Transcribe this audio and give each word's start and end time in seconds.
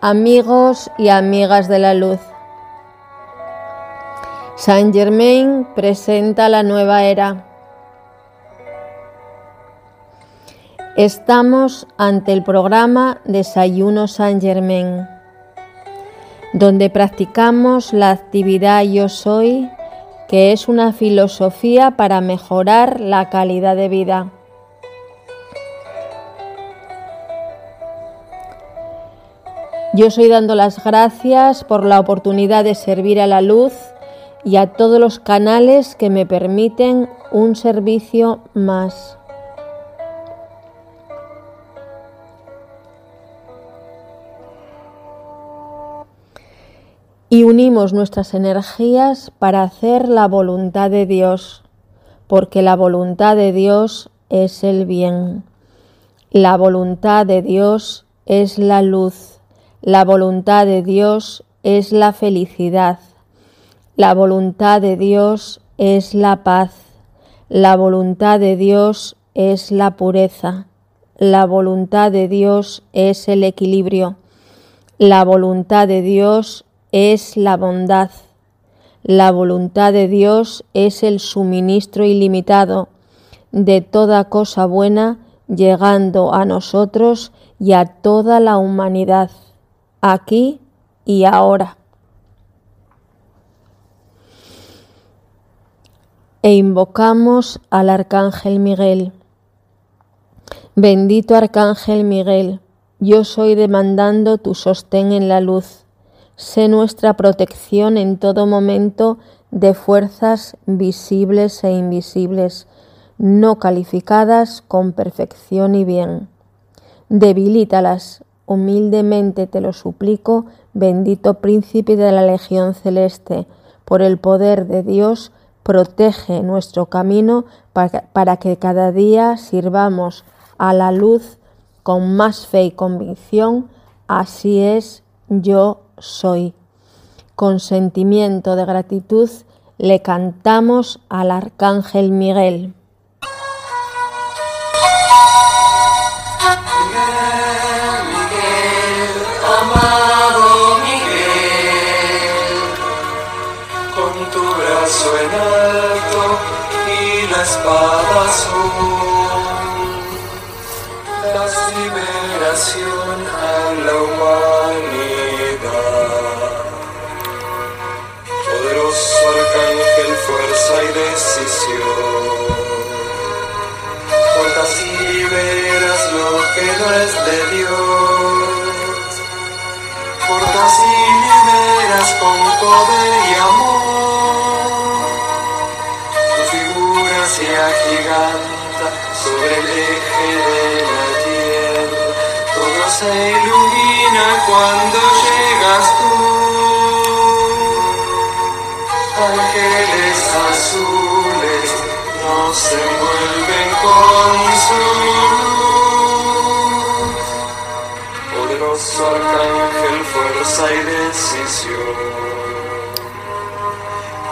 Amigos 0.00 0.92
y 0.96 1.08
amigas 1.08 1.66
de 1.66 1.80
la 1.80 1.92
luz. 1.92 2.20
Saint 4.56 4.94
Germain 4.94 5.66
presenta 5.74 6.48
la 6.48 6.62
nueva 6.62 7.02
era. 7.02 7.44
Estamos 10.96 11.88
ante 11.96 12.32
el 12.32 12.44
programa 12.44 13.18
Desayuno 13.24 14.06
Saint 14.06 14.40
Germain, 14.40 15.08
donde 16.52 16.88
practicamos 16.88 17.92
la 17.92 18.12
actividad 18.12 18.84
Yo 18.84 19.08
Soy, 19.08 19.68
que 20.28 20.52
es 20.52 20.68
una 20.68 20.92
filosofía 20.92 21.96
para 21.96 22.20
mejorar 22.20 23.00
la 23.00 23.30
calidad 23.30 23.74
de 23.74 23.88
vida. 23.88 24.37
Yo 29.98 30.12
soy 30.12 30.28
dando 30.28 30.54
las 30.54 30.84
gracias 30.84 31.64
por 31.64 31.84
la 31.84 31.98
oportunidad 31.98 32.62
de 32.62 32.76
servir 32.76 33.20
a 33.20 33.26
la 33.26 33.42
luz 33.42 33.72
y 34.44 34.54
a 34.54 34.74
todos 34.74 35.00
los 35.00 35.18
canales 35.18 35.96
que 35.96 36.08
me 36.08 36.24
permiten 36.24 37.08
un 37.32 37.56
servicio 37.56 38.38
más. 38.54 39.18
Y 47.28 47.42
unimos 47.42 47.92
nuestras 47.92 48.34
energías 48.34 49.32
para 49.40 49.64
hacer 49.64 50.08
la 50.08 50.28
voluntad 50.28 50.92
de 50.92 51.06
Dios, 51.06 51.64
porque 52.28 52.62
la 52.62 52.76
voluntad 52.76 53.34
de 53.34 53.50
Dios 53.50 54.10
es 54.30 54.62
el 54.62 54.86
bien. 54.86 55.42
La 56.30 56.56
voluntad 56.56 57.26
de 57.26 57.42
Dios 57.42 58.06
es 58.26 58.58
la 58.58 58.82
luz. 58.82 59.27
La 59.80 60.04
voluntad 60.04 60.66
de 60.66 60.82
Dios 60.82 61.44
es 61.62 61.92
la 61.92 62.12
felicidad. 62.12 62.98
La 63.94 64.12
voluntad 64.12 64.80
de 64.80 64.96
Dios 64.96 65.60
es 65.76 66.14
la 66.14 66.42
paz. 66.42 66.72
La 67.48 67.76
voluntad 67.76 68.40
de 68.40 68.56
Dios 68.56 69.16
es 69.34 69.70
la 69.70 69.96
pureza. 69.96 70.66
La 71.16 71.46
voluntad 71.46 72.10
de 72.10 72.26
Dios 72.26 72.82
es 72.92 73.28
el 73.28 73.44
equilibrio. 73.44 74.16
La 74.98 75.24
voluntad 75.24 75.86
de 75.86 76.02
Dios 76.02 76.64
es 76.90 77.36
la 77.36 77.56
bondad. 77.56 78.10
La 79.04 79.30
voluntad 79.30 79.92
de 79.92 80.08
Dios 80.08 80.64
es 80.74 81.04
el 81.04 81.20
suministro 81.20 82.04
ilimitado 82.04 82.88
de 83.52 83.80
toda 83.80 84.24
cosa 84.24 84.66
buena 84.66 85.20
llegando 85.46 86.34
a 86.34 86.44
nosotros 86.44 87.30
y 87.60 87.74
a 87.74 87.86
toda 87.86 88.40
la 88.40 88.58
humanidad 88.58 89.30
aquí 90.00 90.60
y 91.04 91.24
ahora. 91.24 91.76
E 96.42 96.54
invocamos 96.54 97.60
al 97.70 97.90
Arcángel 97.90 98.58
Miguel. 98.60 99.12
Bendito 100.76 101.34
Arcángel 101.34 102.04
Miguel, 102.04 102.60
yo 103.00 103.24
soy 103.24 103.56
demandando 103.56 104.38
tu 104.38 104.54
sostén 104.54 105.12
en 105.12 105.28
la 105.28 105.40
luz. 105.40 105.84
Sé 106.36 106.68
nuestra 106.68 107.16
protección 107.16 107.96
en 107.96 108.18
todo 108.18 108.46
momento 108.46 109.18
de 109.50 109.74
fuerzas 109.74 110.56
visibles 110.66 111.64
e 111.64 111.72
invisibles, 111.72 112.68
no 113.18 113.58
calificadas 113.58 114.62
con 114.62 114.92
perfección 114.92 115.74
y 115.74 115.84
bien. 115.84 116.28
Debilítalas, 117.08 118.22
humildemente 118.48 119.46
te 119.46 119.60
lo 119.60 119.72
suplico, 119.72 120.46
bendito 120.72 121.34
príncipe 121.34 121.96
de 121.96 122.10
la 122.10 122.22
Legión 122.22 122.74
Celeste, 122.74 123.46
por 123.84 124.02
el 124.02 124.18
poder 124.18 124.66
de 124.66 124.82
Dios, 124.82 125.32
protege 125.62 126.42
nuestro 126.42 126.86
camino 126.86 127.44
para, 127.74 128.38
que 128.38 128.56
cada 128.56 128.90
día 128.90 129.36
sirvamos 129.36 130.24
a 130.56 130.72
la 130.72 130.92
luz 130.92 131.38
con 131.82 132.16
más 132.16 132.46
fe 132.46 132.64
y 132.64 132.70
convicción. 132.70 133.68
Así 134.06 134.60
es, 134.60 135.02
yo 135.28 135.82
soy. 135.98 136.54
Con 137.34 137.60
sentimiento 137.60 138.56
de 138.56 138.64
gratitud 138.64 139.30
le 139.76 140.00
cantamos 140.00 141.00
al 141.10 141.30
Arcángel 141.30 142.10
Miguel. 142.10 142.74
Espada 157.42 158.20
azul, 158.28 159.38
das 161.32 161.54
liberación 161.78 163.18
a 163.26 163.56
la 163.86 163.94
humanidad. 164.04 164.98
Poderoso 168.46 169.22
arcángel, 169.34 170.12
fuerza 170.26 170.74
y 170.82 170.90
decisión. 171.02 171.98
Portas 174.34 174.72
y 174.82 174.90
liberas 175.12 176.00
lo 176.16 176.30
que 176.54 176.66
no 176.78 176.86
es 177.02 177.12
de 177.26 177.38
Dios. 177.56 179.10
Portas 180.28 180.74
y 180.78 180.98
liberas 181.26 182.08
con 182.20 182.38
poder 182.60 183.27
se 192.98 193.12
ilumina 193.30 194.26
cuando 194.46 194.98
llegas 195.22 195.86
tú. 195.98 196.12
Ángeles 199.28 200.18
azules 200.50 201.68
nos 202.24 202.58
envuelven 202.72 203.70
con 203.82 204.32
su 204.64 204.82
luz. 205.38 205.78
Poderoso 208.34 209.00
arcángel, 209.06 209.98
fuerza 210.12 210.64
y 210.72 210.80
decisión 210.82 211.98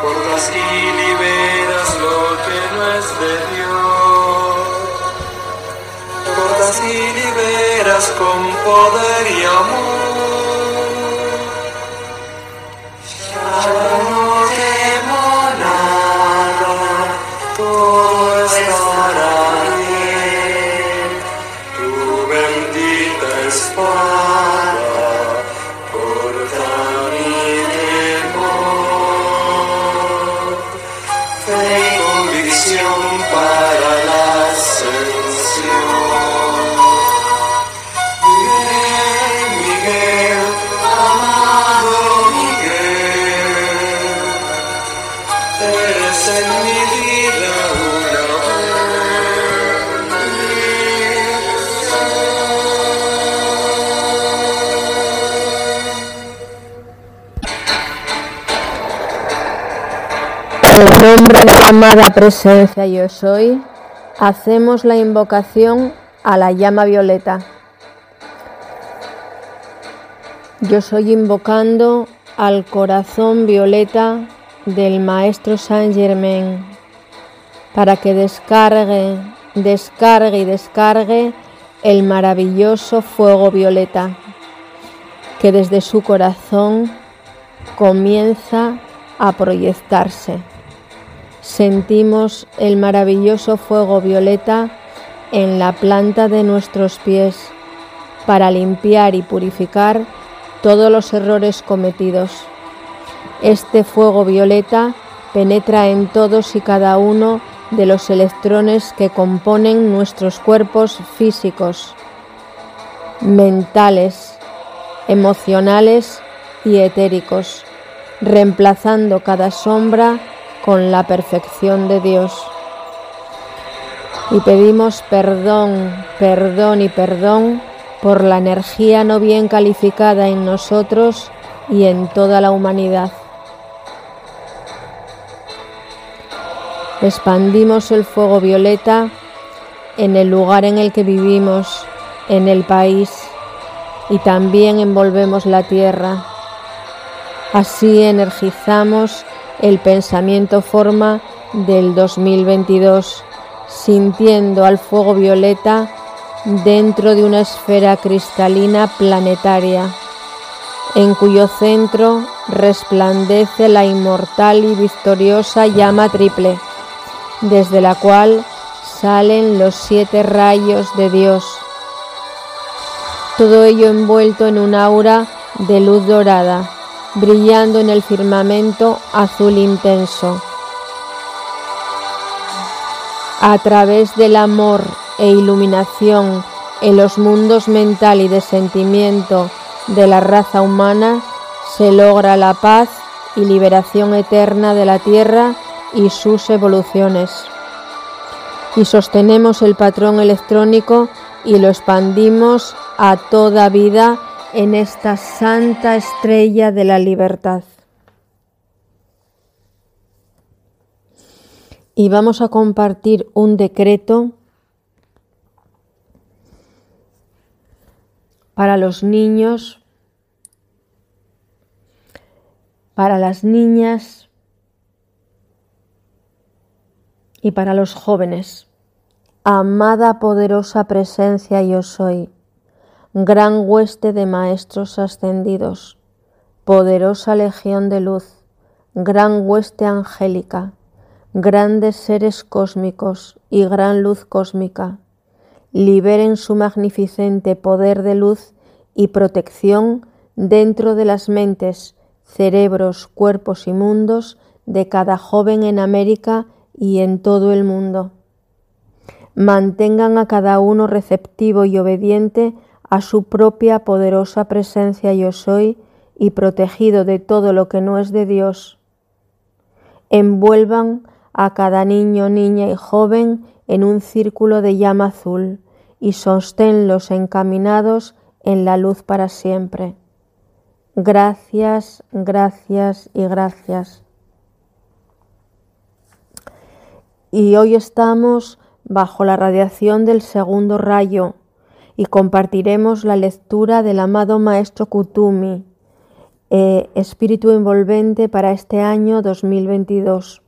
cortas 0.02 0.44
y 0.54 0.58
liberas 1.02 1.88
lo 2.02 2.18
que 2.44 2.58
no 2.74 2.82
es 2.98 3.08
de 3.20 3.34
Dios. 3.54 4.66
Cortas 6.36 6.76
y 6.84 6.96
liberas 7.20 7.65
con 7.84 8.56
poder 8.64 9.26
y 9.38 9.44
amor. 9.44 10.06
Amada 61.76 62.08
presencia 62.08 62.86
yo 62.86 63.06
soy, 63.10 63.60
hacemos 64.18 64.86
la 64.86 64.96
invocación 64.96 65.92
a 66.24 66.38
la 66.38 66.50
llama 66.52 66.86
violeta. 66.86 67.40
Yo 70.62 70.80
soy 70.80 71.12
invocando 71.12 72.08
al 72.38 72.64
corazón 72.64 73.46
violeta 73.46 74.26
del 74.64 75.00
Maestro 75.00 75.58
Saint 75.58 75.94
Germain 75.94 76.64
para 77.74 77.98
que 77.98 78.14
descargue, 78.14 79.18
descargue 79.54 80.38
y 80.38 80.44
descargue 80.46 81.34
el 81.82 82.04
maravilloso 82.04 83.02
fuego 83.02 83.50
violeta 83.50 84.16
que 85.38 85.52
desde 85.52 85.82
su 85.82 86.00
corazón 86.00 86.90
comienza 87.76 88.78
a 89.18 89.32
proyectarse. 89.32 90.55
Sentimos 91.46 92.48
el 92.58 92.76
maravilloso 92.76 93.56
fuego 93.56 94.00
violeta 94.00 94.68
en 95.30 95.60
la 95.60 95.72
planta 95.72 96.28
de 96.28 96.42
nuestros 96.42 96.98
pies 96.98 97.38
para 98.26 98.50
limpiar 98.50 99.14
y 99.14 99.22
purificar 99.22 100.02
todos 100.60 100.90
los 100.90 101.14
errores 101.14 101.62
cometidos. 101.62 102.32
Este 103.42 103.84
fuego 103.84 104.24
violeta 104.24 104.94
penetra 105.32 105.86
en 105.86 106.08
todos 106.08 106.56
y 106.56 106.60
cada 106.60 106.98
uno 106.98 107.40
de 107.70 107.86
los 107.86 108.10
electrones 108.10 108.92
que 108.98 109.08
componen 109.08 109.92
nuestros 109.92 110.40
cuerpos 110.40 110.98
físicos, 111.16 111.94
mentales, 113.20 114.36
emocionales 115.06 116.20
y 116.64 116.78
etéricos, 116.78 117.64
reemplazando 118.20 119.20
cada 119.20 119.52
sombra 119.52 120.18
con 120.66 120.90
la 120.90 121.04
perfección 121.04 121.88
de 121.88 122.00
Dios. 122.00 122.44
Y 124.32 124.40
pedimos 124.40 125.02
perdón, 125.08 126.04
perdón 126.18 126.82
y 126.82 126.88
perdón 126.88 127.62
por 128.02 128.24
la 128.24 128.38
energía 128.38 129.04
no 129.04 129.20
bien 129.20 129.46
calificada 129.46 130.26
en 130.26 130.44
nosotros 130.44 131.30
y 131.68 131.84
en 131.84 132.08
toda 132.08 132.40
la 132.40 132.50
humanidad. 132.50 133.12
Expandimos 137.00 137.92
el 137.92 138.04
fuego 138.04 138.40
violeta 138.40 139.08
en 139.96 140.16
el 140.16 140.28
lugar 140.28 140.64
en 140.64 140.78
el 140.78 140.92
que 140.92 141.04
vivimos, 141.04 141.86
en 142.28 142.48
el 142.48 142.64
país, 142.64 143.10
y 144.08 144.18
también 144.18 144.80
envolvemos 144.80 145.46
la 145.46 145.62
tierra. 145.62 146.24
Así 147.52 148.02
energizamos 148.02 149.24
el 149.60 149.78
pensamiento 149.78 150.60
forma 150.62 151.20
del 151.52 151.94
2022, 151.94 153.24
sintiendo 153.68 154.64
al 154.64 154.78
fuego 154.78 155.14
violeta 155.14 155.90
dentro 156.64 157.14
de 157.14 157.24
una 157.24 157.40
esfera 157.40 157.96
cristalina 157.96 158.88
planetaria, 158.98 159.92
en 160.94 161.14
cuyo 161.14 161.48
centro 161.48 162.24
resplandece 162.48 163.68
la 163.68 163.84
inmortal 163.84 164.64
y 164.64 164.74
victoriosa 164.74 165.66
llama 165.66 166.08
triple, 166.08 166.58
desde 167.42 167.80
la 167.80 167.94
cual 167.96 168.44
salen 169.00 169.58
los 169.58 169.74
siete 169.74 170.22
rayos 170.22 170.86
de 170.96 171.10
Dios. 171.10 171.44
Todo 173.36 173.64
ello 173.64 173.88
envuelto 173.88 174.46
en 174.46 174.58
un 174.58 174.74
aura 174.74 175.26
de 175.58 175.80
luz 175.80 176.06
dorada, 176.06 176.70
brillando 177.14 177.78
en 177.78 177.90
el 177.90 178.02
firmamento 178.02 178.98
azul 179.12 179.56
intenso. 179.56 180.40
A 183.40 183.58
través 183.58 184.14
del 184.16 184.36
amor 184.36 184.82
e 185.18 185.28
iluminación 185.28 186.44
en 186.80 186.96
los 186.96 187.18
mundos 187.18 187.68
mental 187.68 188.20
y 188.20 188.28
de 188.28 188.40
sentimiento 188.40 189.50
de 189.88 190.06
la 190.06 190.20
raza 190.20 190.62
humana, 190.62 191.22
se 191.76 191.92
logra 191.92 192.36
la 192.36 192.54
paz 192.54 192.88
y 193.34 193.44
liberación 193.44 194.14
eterna 194.14 194.74
de 194.74 194.84
la 194.84 194.98
Tierra 194.98 195.54
y 195.92 196.10
sus 196.10 196.50
evoluciones. 196.50 197.44
Y 198.76 198.84
sostenemos 198.84 199.62
el 199.62 199.74
patrón 199.74 200.20
electrónico 200.20 201.08
y 201.44 201.58
lo 201.58 201.68
expandimos 201.68 202.74
a 202.98 203.16
toda 203.16 203.68
vida 203.68 204.18
en 204.52 204.74
esta 204.74 205.16
santa 205.16 205.96
estrella 205.96 206.72
de 206.72 206.84
la 206.84 206.98
libertad. 206.98 207.64
Y 211.94 212.08
vamos 212.08 212.42
a 212.42 212.48
compartir 212.48 213.28
un 213.32 213.56
decreto 213.56 214.32
para 218.54 218.76
los 218.76 219.02
niños, 219.02 219.82
para 222.94 223.18
las 223.18 223.44
niñas 223.44 224.28
y 227.40 227.52
para 227.52 227.74
los 227.74 227.94
jóvenes. 227.94 228.66
Amada 229.44 230.18
poderosa 230.18 230.84
presencia 230.84 231.62
yo 231.62 231.82
soy, 231.82 232.30
gran 233.14 233.68
hueste 233.68 234.12
de 234.12 234.26
maestros 234.26 234.98
ascendidos, 234.98 235.98
poderosa 236.64 237.34
legión 237.34 237.88
de 237.88 238.00
luz, 238.00 238.42
gran 238.94 239.48
hueste 239.48 239.84
angélica, 239.84 240.72
grandes 241.34 241.96
seres 241.96 242.44
cósmicos 242.44 243.38
y 243.50 243.64
gran 243.64 244.02
luz 244.02 244.24
cósmica 244.24 244.98
liberen 245.76 246.38
su 246.38 246.54
magnificente 246.54 247.54
poder 247.54 248.02
de 248.02 248.14
luz 248.14 248.54
y 248.94 249.08
protección 249.08 250.06
dentro 250.34 250.94
de 250.94 251.04
las 251.04 251.28
mentes, 251.28 251.94
cerebros, 252.24 253.08
cuerpos 253.08 253.66
y 253.66 253.74
mundos 253.74 254.38
de 254.64 254.88
cada 254.88 255.18
joven 255.18 255.64
en 255.64 255.78
América 255.78 256.46
y 256.74 257.00
en 257.00 257.18
todo 257.18 257.52
el 257.52 257.62
mundo. 257.62 258.12
Mantengan 259.34 260.16
a 260.16 260.26
cada 260.26 260.60
uno 260.60 260.86
receptivo 260.86 261.66
y 261.66 261.76
obediente 261.76 262.54
a 262.88 263.00
su 263.00 263.24
propia 263.24 263.80
poderosa 263.80 264.46
presencia 264.46 265.12
yo 265.12 265.32
soy 265.32 265.78
y 266.18 266.30
protegido 266.30 267.04
de 267.04 267.18
todo 267.18 267.52
lo 267.52 267.68
que 267.68 267.80
no 267.80 267.98
es 267.98 268.12
de 268.12 268.26
Dios. 268.26 268.78
Envuelvan 270.08 271.02
a 271.32 271.52
cada 271.54 271.84
niño, 271.84 272.28
niña 272.28 272.70
y 272.70 272.74
joven 272.74 273.44
en 273.66 273.84
un 273.84 274.00
círculo 274.00 274.62
de 274.62 274.76
llama 274.76 275.06
azul 275.06 275.60
y 276.00 276.12
sosténlos 276.12 277.10
encaminados 277.10 278.14
en 278.42 278.64
la 278.64 278.76
luz 278.76 279.02
para 279.02 279.28
siempre. 279.28 279.96
Gracias, 280.94 282.04
gracias 282.12 283.10
y 283.12 283.26
gracias. 283.26 284.02
Y 287.30 287.56
hoy 287.56 287.74
estamos 287.74 288.58
bajo 288.84 289.24
la 289.24 289.36
radiación 289.36 290.04
del 290.04 290.22
segundo 290.22 290.78
rayo 290.78 291.34
y 291.96 292.06
compartiremos 292.06 293.04
la 293.04 293.16
lectura 293.16 293.82
del 293.82 294.00
amado 294.00 294.38
Maestro 294.38 294.86
Kutumi, 294.86 295.64
eh, 296.50 296.90
Espíritu 296.94 297.50
Envolvente 297.50 298.28
para 298.28 298.52
este 298.52 298.80
año 298.80 299.22
2022. 299.22 300.42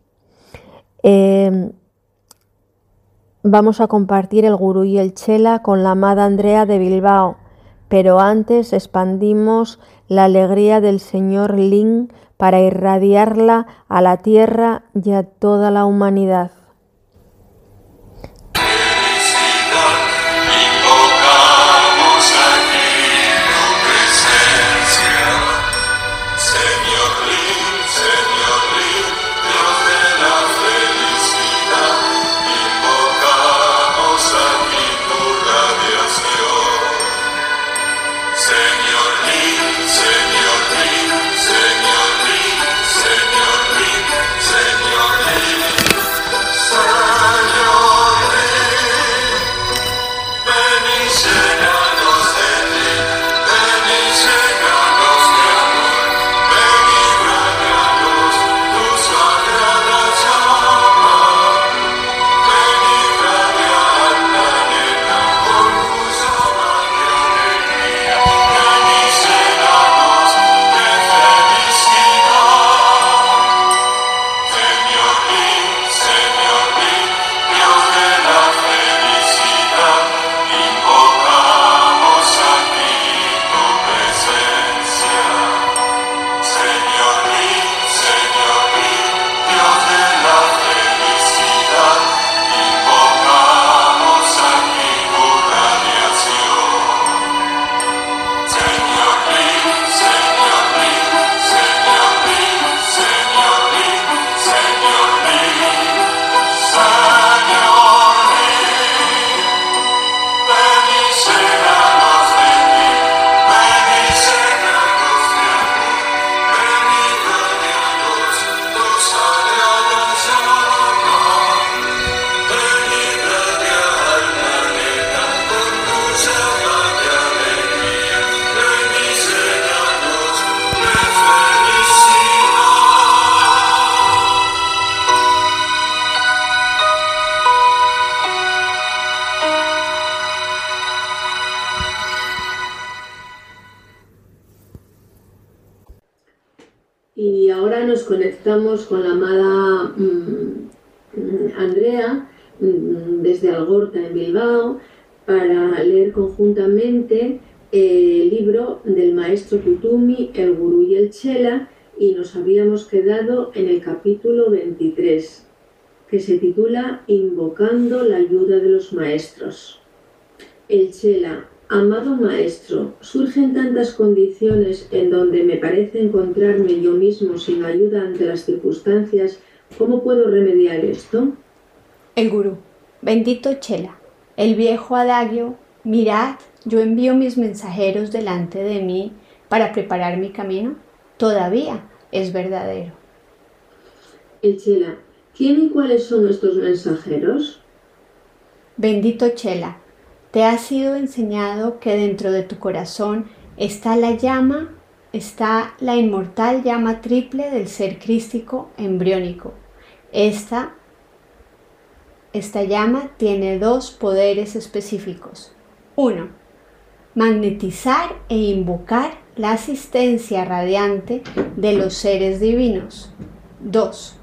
Vamos 3.51 3.81
a 3.81 3.87
compartir 3.87 4.45
el 4.45 4.57
gurú 4.57 4.85
y 4.85 4.99
el 4.99 5.15
chela 5.15 5.63
con 5.63 5.83
la 5.83 5.93
amada 5.93 6.27
Andrea 6.27 6.67
de 6.67 6.79
Bilbao, 6.79 7.37
pero 7.89 8.21
antes 8.21 8.75
expandimos 8.75 9.79
la 10.07 10.25
alegría 10.25 10.83
del 10.83 11.01
señor 11.01 11.57
Lin 11.57 12.13
para 12.37 12.61
irradiarla 12.61 13.67
a 13.89 14.03
la 14.03 14.19
tierra 14.19 14.83
y 14.93 15.13
a 15.13 15.23
toda 15.23 15.71
la 15.71 15.87
humanidad. 15.87 16.51
Conectamos 148.49 148.87
con 148.87 149.03
la 149.03 149.11
amada 149.11 149.93
mm, 149.95 151.53
Andrea 151.59 152.31
mm, 152.61 153.21
desde 153.21 153.51
Algorta 153.51 153.99
en 153.99 154.15
Bilbao 154.15 154.81
para 155.27 155.83
leer 155.83 156.13
conjuntamente 156.13 157.41
el 157.73 158.31
libro 158.31 158.81
del 158.85 159.15
maestro 159.15 159.61
Kutumi, 159.61 160.31
el 160.33 160.55
gurú 160.55 160.83
y 160.83 160.95
el 160.95 161.11
chela 161.11 161.69
y 161.99 162.13
nos 162.13 162.37
habíamos 162.37 162.87
quedado 162.87 163.51
en 163.55 163.69
el 163.69 163.83
capítulo 163.83 164.51
23 164.51 165.47
que 166.09 166.19
se 166.19 166.39
titula 166.39 167.03
Invocando 167.07 168.03
la 168.03 168.17
ayuda 168.17 168.57
de 168.57 168.71
los 168.71 168.95
maestros. 168.95 169.79
El 170.71 170.91
chela, 170.93 171.51
amado 171.69 172.17
maestro, 172.17 172.95
surgen 173.01 173.55
tantas 173.55 173.93
condiciones 173.93 174.89
en 174.91 175.11
donde 175.11 175.43
me 175.43 175.57
parece 175.57 176.01
encontrarme 176.01 176.81
yo 176.81 176.93
mismo 176.93 177.37
sin 177.37 177.65
ayuda 177.65 178.03
ante 178.03 178.25
las 178.25 178.45
circunstancias, 178.45 179.39
¿cómo 179.77 180.03
puedo 180.03 180.31
remediar 180.31 180.85
esto? 180.85 181.33
El 182.17 182.31
gurú, 182.31 182.57
bendito 183.03 183.55
chela, 183.61 183.99
el 184.37 184.55
viejo 184.55 184.97
adagio, 184.97 185.57
mirad, 185.85 186.37
yo 186.65 186.81
envío 186.81 187.15
mis 187.15 187.37
mensajeros 187.37 188.13
delante 188.13 188.63
de 188.63 188.81
mí 188.81 189.13
para 189.49 189.73
preparar 189.73 190.17
mi 190.17 190.31
camino, 190.31 190.77
todavía 191.19 191.85
es 192.13 192.33
verdadero. 192.33 192.93
El 194.41 194.59
chela, 194.59 194.97
¿quién 195.37 195.65
y 195.65 195.69
cuáles 195.69 196.05
son 196.05 196.29
estos 196.29 196.57
mensajeros? 196.57 197.61
Bendito 198.77 199.29
chela, 199.31 199.79
te 200.31 200.45
ha 200.45 200.59
sido 200.59 200.95
enseñado 200.95 201.81
que 201.81 201.97
dentro 201.97 202.31
de 202.33 202.43
tu 202.43 202.59
corazón 202.59 203.29
está 203.57 203.97
la 203.97 204.13
llama, 204.13 204.75
está 205.13 205.75
la 205.81 205.97
inmortal 205.97 206.63
llama 206.63 207.01
triple 207.01 207.51
del 207.51 207.69
ser 207.69 207.99
crístico 207.99 208.71
embriónico. 208.77 209.55
Esta, 210.13 210.75
esta 212.33 212.65
llama 212.65 213.11
tiene 213.17 213.59
dos 213.59 213.91
poderes 213.91 214.55
específicos. 214.55 215.53
Uno, 215.97 216.29
magnetizar 217.15 218.17
e 218.29 218.37
invocar 218.37 219.19
la 219.35 219.53
asistencia 219.53 220.45
radiante 220.45 221.23
de 221.57 221.73
los 221.73 221.95
seres 221.95 222.41
divinos. 222.41 223.13
Dos, 223.61 224.17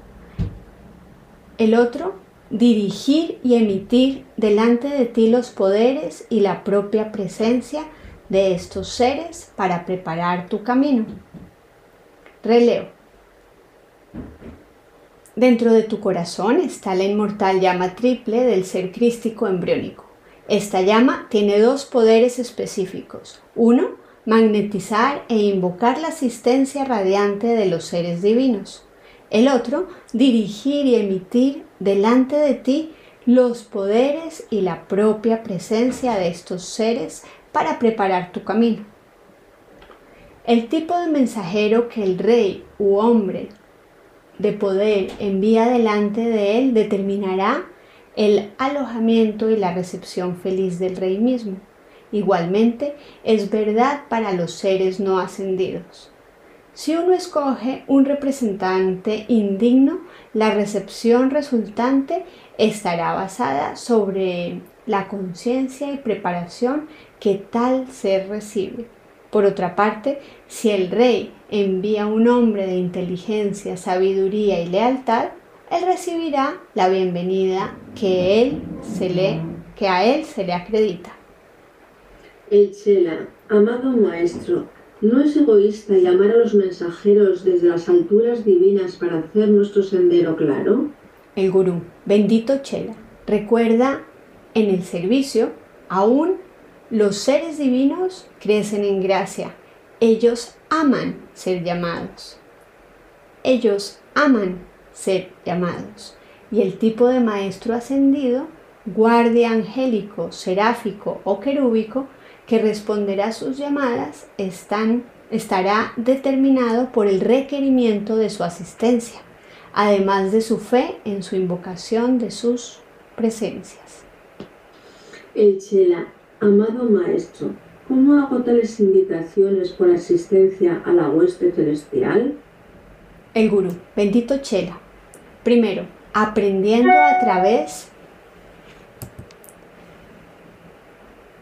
el 1.58 1.74
otro, 1.74 2.14
dirigir 2.50 3.38
y 3.42 3.56
emitir 3.56 4.24
delante 4.36 4.88
de 4.88 5.06
ti 5.06 5.28
los 5.28 5.50
poderes 5.50 6.26
y 6.30 6.40
la 6.40 6.64
propia 6.64 7.12
presencia 7.12 7.84
de 8.28 8.54
estos 8.54 8.88
seres 8.88 9.52
para 9.56 9.84
preparar 9.84 10.48
tu 10.48 10.62
camino. 10.62 11.06
Releo. 12.42 12.88
Dentro 15.34 15.72
de 15.72 15.82
tu 15.82 16.00
corazón 16.00 16.60
está 16.60 16.94
la 16.94 17.04
inmortal 17.04 17.60
llama 17.60 17.94
triple 17.94 18.44
del 18.44 18.64
ser 18.64 18.90
crístico 18.90 19.46
embriónico. 19.46 20.06
Esta 20.48 20.80
llama 20.80 21.26
tiene 21.28 21.58
dos 21.60 21.84
poderes 21.84 22.38
específicos. 22.38 23.42
Uno, 23.54 23.96
magnetizar 24.24 25.24
e 25.28 25.36
invocar 25.36 25.98
la 25.98 26.08
asistencia 26.08 26.84
radiante 26.84 27.48
de 27.48 27.66
los 27.66 27.84
seres 27.84 28.22
divinos. 28.22 28.85
El 29.30 29.48
otro, 29.48 29.88
dirigir 30.12 30.86
y 30.86 30.94
emitir 30.94 31.64
delante 31.80 32.36
de 32.36 32.54
ti 32.54 32.92
los 33.24 33.64
poderes 33.64 34.46
y 34.50 34.60
la 34.60 34.86
propia 34.86 35.42
presencia 35.42 36.14
de 36.14 36.28
estos 36.28 36.64
seres 36.64 37.24
para 37.50 37.78
preparar 37.78 38.30
tu 38.30 38.44
camino. 38.44 38.84
El 40.44 40.68
tipo 40.68 40.96
de 40.96 41.08
mensajero 41.08 41.88
que 41.88 42.04
el 42.04 42.18
rey 42.18 42.64
u 42.78 42.98
hombre 42.98 43.48
de 44.38 44.52
poder 44.52 45.10
envía 45.18 45.66
delante 45.66 46.20
de 46.20 46.58
él 46.58 46.72
determinará 46.72 47.66
el 48.14 48.52
alojamiento 48.58 49.50
y 49.50 49.56
la 49.56 49.74
recepción 49.74 50.36
feliz 50.36 50.78
del 50.78 50.96
rey 50.96 51.18
mismo. 51.18 51.56
Igualmente 52.12 52.94
es 53.24 53.50
verdad 53.50 54.02
para 54.08 54.32
los 54.32 54.52
seres 54.52 55.00
no 55.00 55.18
ascendidos. 55.18 56.12
Si 56.76 56.94
uno 56.94 57.14
escoge 57.14 57.84
un 57.86 58.04
representante 58.04 59.24
indigno, 59.28 60.00
la 60.34 60.50
recepción 60.50 61.30
resultante 61.30 62.26
estará 62.58 63.14
basada 63.14 63.76
sobre 63.76 64.60
la 64.84 65.08
conciencia 65.08 65.90
y 65.90 65.96
preparación 65.96 66.86
que 67.18 67.36
tal 67.36 67.88
ser 67.88 68.28
recibe. 68.28 68.84
Por 69.30 69.46
otra 69.46 69.74
parte, 69.74 70.20
si 70.48 70.68
el 70.68 70.90
rey 70.90 71.32
envía 71.50 72.04
un 72.06 72.28
hombre 72.28 72.66
de 72.66 72.76
inteligencia, 72.76 73.78
sabiduría 73.78 74.60
y 74.60 74.68
lealtad, 74.68 75.30
él 75.70 75.82
recibirá 75.86 76.60
la 76.74 76.90
bienvenida 76.90 77.74
que, 77.98 78.42
él 78.42 78.62
se 78.82 79.08
le, 79.08 79.40
que 79.76 79.88
a 79.88 80.04
él 80.04 80.26
se 80.26 80.44
le 80.44 80.52
acredita. 80.52 81.10
El 82.50 82.70
Chela, 82.72 83.28
amado 83.48 83.96
maestro, 83.96 84.75
¿No 85.02 85.20
es 85.20 85.36
egoísta 85.36 85.94
llamar 85.94 86.30
a 86.30 86.38
los 86.38 86.54
mensajeros 86.54 87.44
desde 87.44 87.68
las 87.68 87.86
alturas 87.88 88.46
divinas 88.46 88.96
para 88.96 89.18
hacer 89.18 89.48
nuestro 89.48 89.82
sendero 89.82 90.36
claro? 90.36 90.90
El 91.34 91.50
gurú, 91.50 91.82
bendito 92.06 92.60
Chela, 92.62 92.94
recuerda 93.26 94.02
en 94.54 94.70
el 94.70 94.82
servicio, 94.84 95.50
aún 95.90 96.36
los 96.88 97.16
seres 97.16 97.58
divinos 97.58 98.26
crecen 98.40 98.84
en 98.84 99.02
gracia. 99.02 99.54
Ellos 100.00 100.54
aman 100.70 101.16
ser 101.34 101.62
llamados. 101.62 102.38
Ellos 103.44 103.98
aman 104.14 104.60
ser 104.92 105.28
llamados. 105.44 106.16
Y 106.50 106.62
el 106.62 106.78
tipo 106.78 107.08
de 107.08 107.20
maestro 107.20 107.74
ascendido, 107.74 108.46
guardia 108.86 109.50
angélico, 109.50 110.32
seráfico 110.32 111.20
o 111.24 111.38
querúbico, 111.38 112.06
que 112.46 112.58
responderá 112.58 113.28
a 113.28 113.32
sus 113.32 113.58
llamadas 113.58 114.28
están, 114.38 115.04
estará 115.30 115.92
determinado 115.96 116.92
por 116.92 117.06
el 117.06 117.20
requerimiento 117.20 118.16
de 118.16 118.30
su 118.30 118.44
asistencia, 118.44 119.20
además 119.74 120.32
de 120.32 120.40
su 120.40 120.58
fe 120.58 120.96
en 121.04 121.22
su 121.22 121.36
invocación 121.36 122.18
de 122.18 122.30
sus 122.30 122.78
presencias. 123.16 124.04
El 125.34 125.58
Chela, 125.58 126.06
amado 126.40 126.84
Maestro, 126.88 127.50
¿cómo 127.88 128.14
hago 128.14 128.42
tales 128.42 128.78
invitaciones 128.80 129.70
por 129.70 129.90
asistencia 129.90 130.82
a 130.84 130.92
la 130.92 131.08
hueste 131.08 131.52
celestial? 131.52 132.34
El 133.34 133.50
Gurú, 133.50 133.70
bendito 133.94 134.38
Chela. 134.38 134.78
Primero, 135.42 135.84
aprendiendo 136.14 136.90
a 136.90 137.18
través 137.20 137.90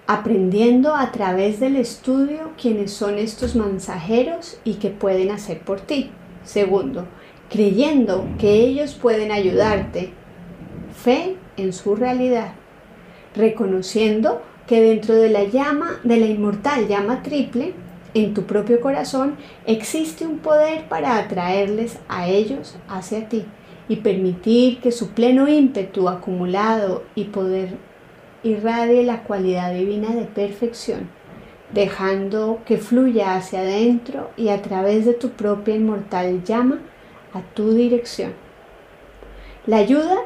aprendiendo 0.07 0.95
a 0.95 1.13
través 1.13 1.61
del 1.61 1.77
estudio 1.77 2.51
quiénes 2.61 2.93
son 2.93 3.19
estos 3.19 3.55
mensajeros 3.55 4.59
y 4.65 4.75
qué 4.75 4.91
pueden 4.91 5.31
hacer 5.31 5.61
por 5.61 5.81
ti. 5.81 6.11
Segundo, 6.45 7.07
creyendo 7.51 8.27
que 8.39 8.53
ellos 8.53 8.95
pueden 8.95 9.33
ayudarte. 9.33 10.13
Fe 10.95 11.37
en 11.57 11.73
su 11.73 11.97
realidad. 11.97 12.53
Reconociendo 13.35 14.43
que 14.67 14.81
dentro 14.81 15.15
de 15.15 15.31
la 15.31 15.45
llama, 15.45 16.01
de 16.05 16.19
la 16.19 16.27
inmortal 16.27 16.87
llama 16.87 17.23
triple, 17.23 17.75
en 18.13 18.33
tu 18.33 18.45
propio 18.45 18.81
corazón 18.81 19.37
existe 19.67 20.27
un 20.27 20.39
poder 20.39 20.89
para 20.89 21.19
atraerles 21.19 21.99
a 22.09 22.29
ellos 22.29 22.77
hacia 22.89 23.29
ti 23.29 23.45
y 23.89 23.97
permitir 23.97 24.81
que 24.81 24.93
su 24.93 25.11
pleno 25.11 25.49
ímpetu 25.49 26.09
acumulado 26.09 27.03
y 27.15 27.25
poder 27.25 27.77
irradie 28.45 29.03
la 29.03 29.25
cualidad 29.25 29.73
divina 29.73 30.11
de 30.11 30.27
perfección, 30.27 31.09
dejando 31.73 32.61
que 32.65 32.79
fluya 32.79 33.35
hacia 33.35 33.61
adentro 33.61 34.31
y 34.37 34.51
a 34.51 34.63
través 34.63 35.07
de 35.07 35.15
tu 35.15 35.31
propia 35.31 35.75
inmortal 35.75 36.45
llama 36.45 36.79
a 37.33 37.41
tu 37.55 37.73
dirección. 37.73 38.33
La 39.67 39.79
ayuda 39.79 40.19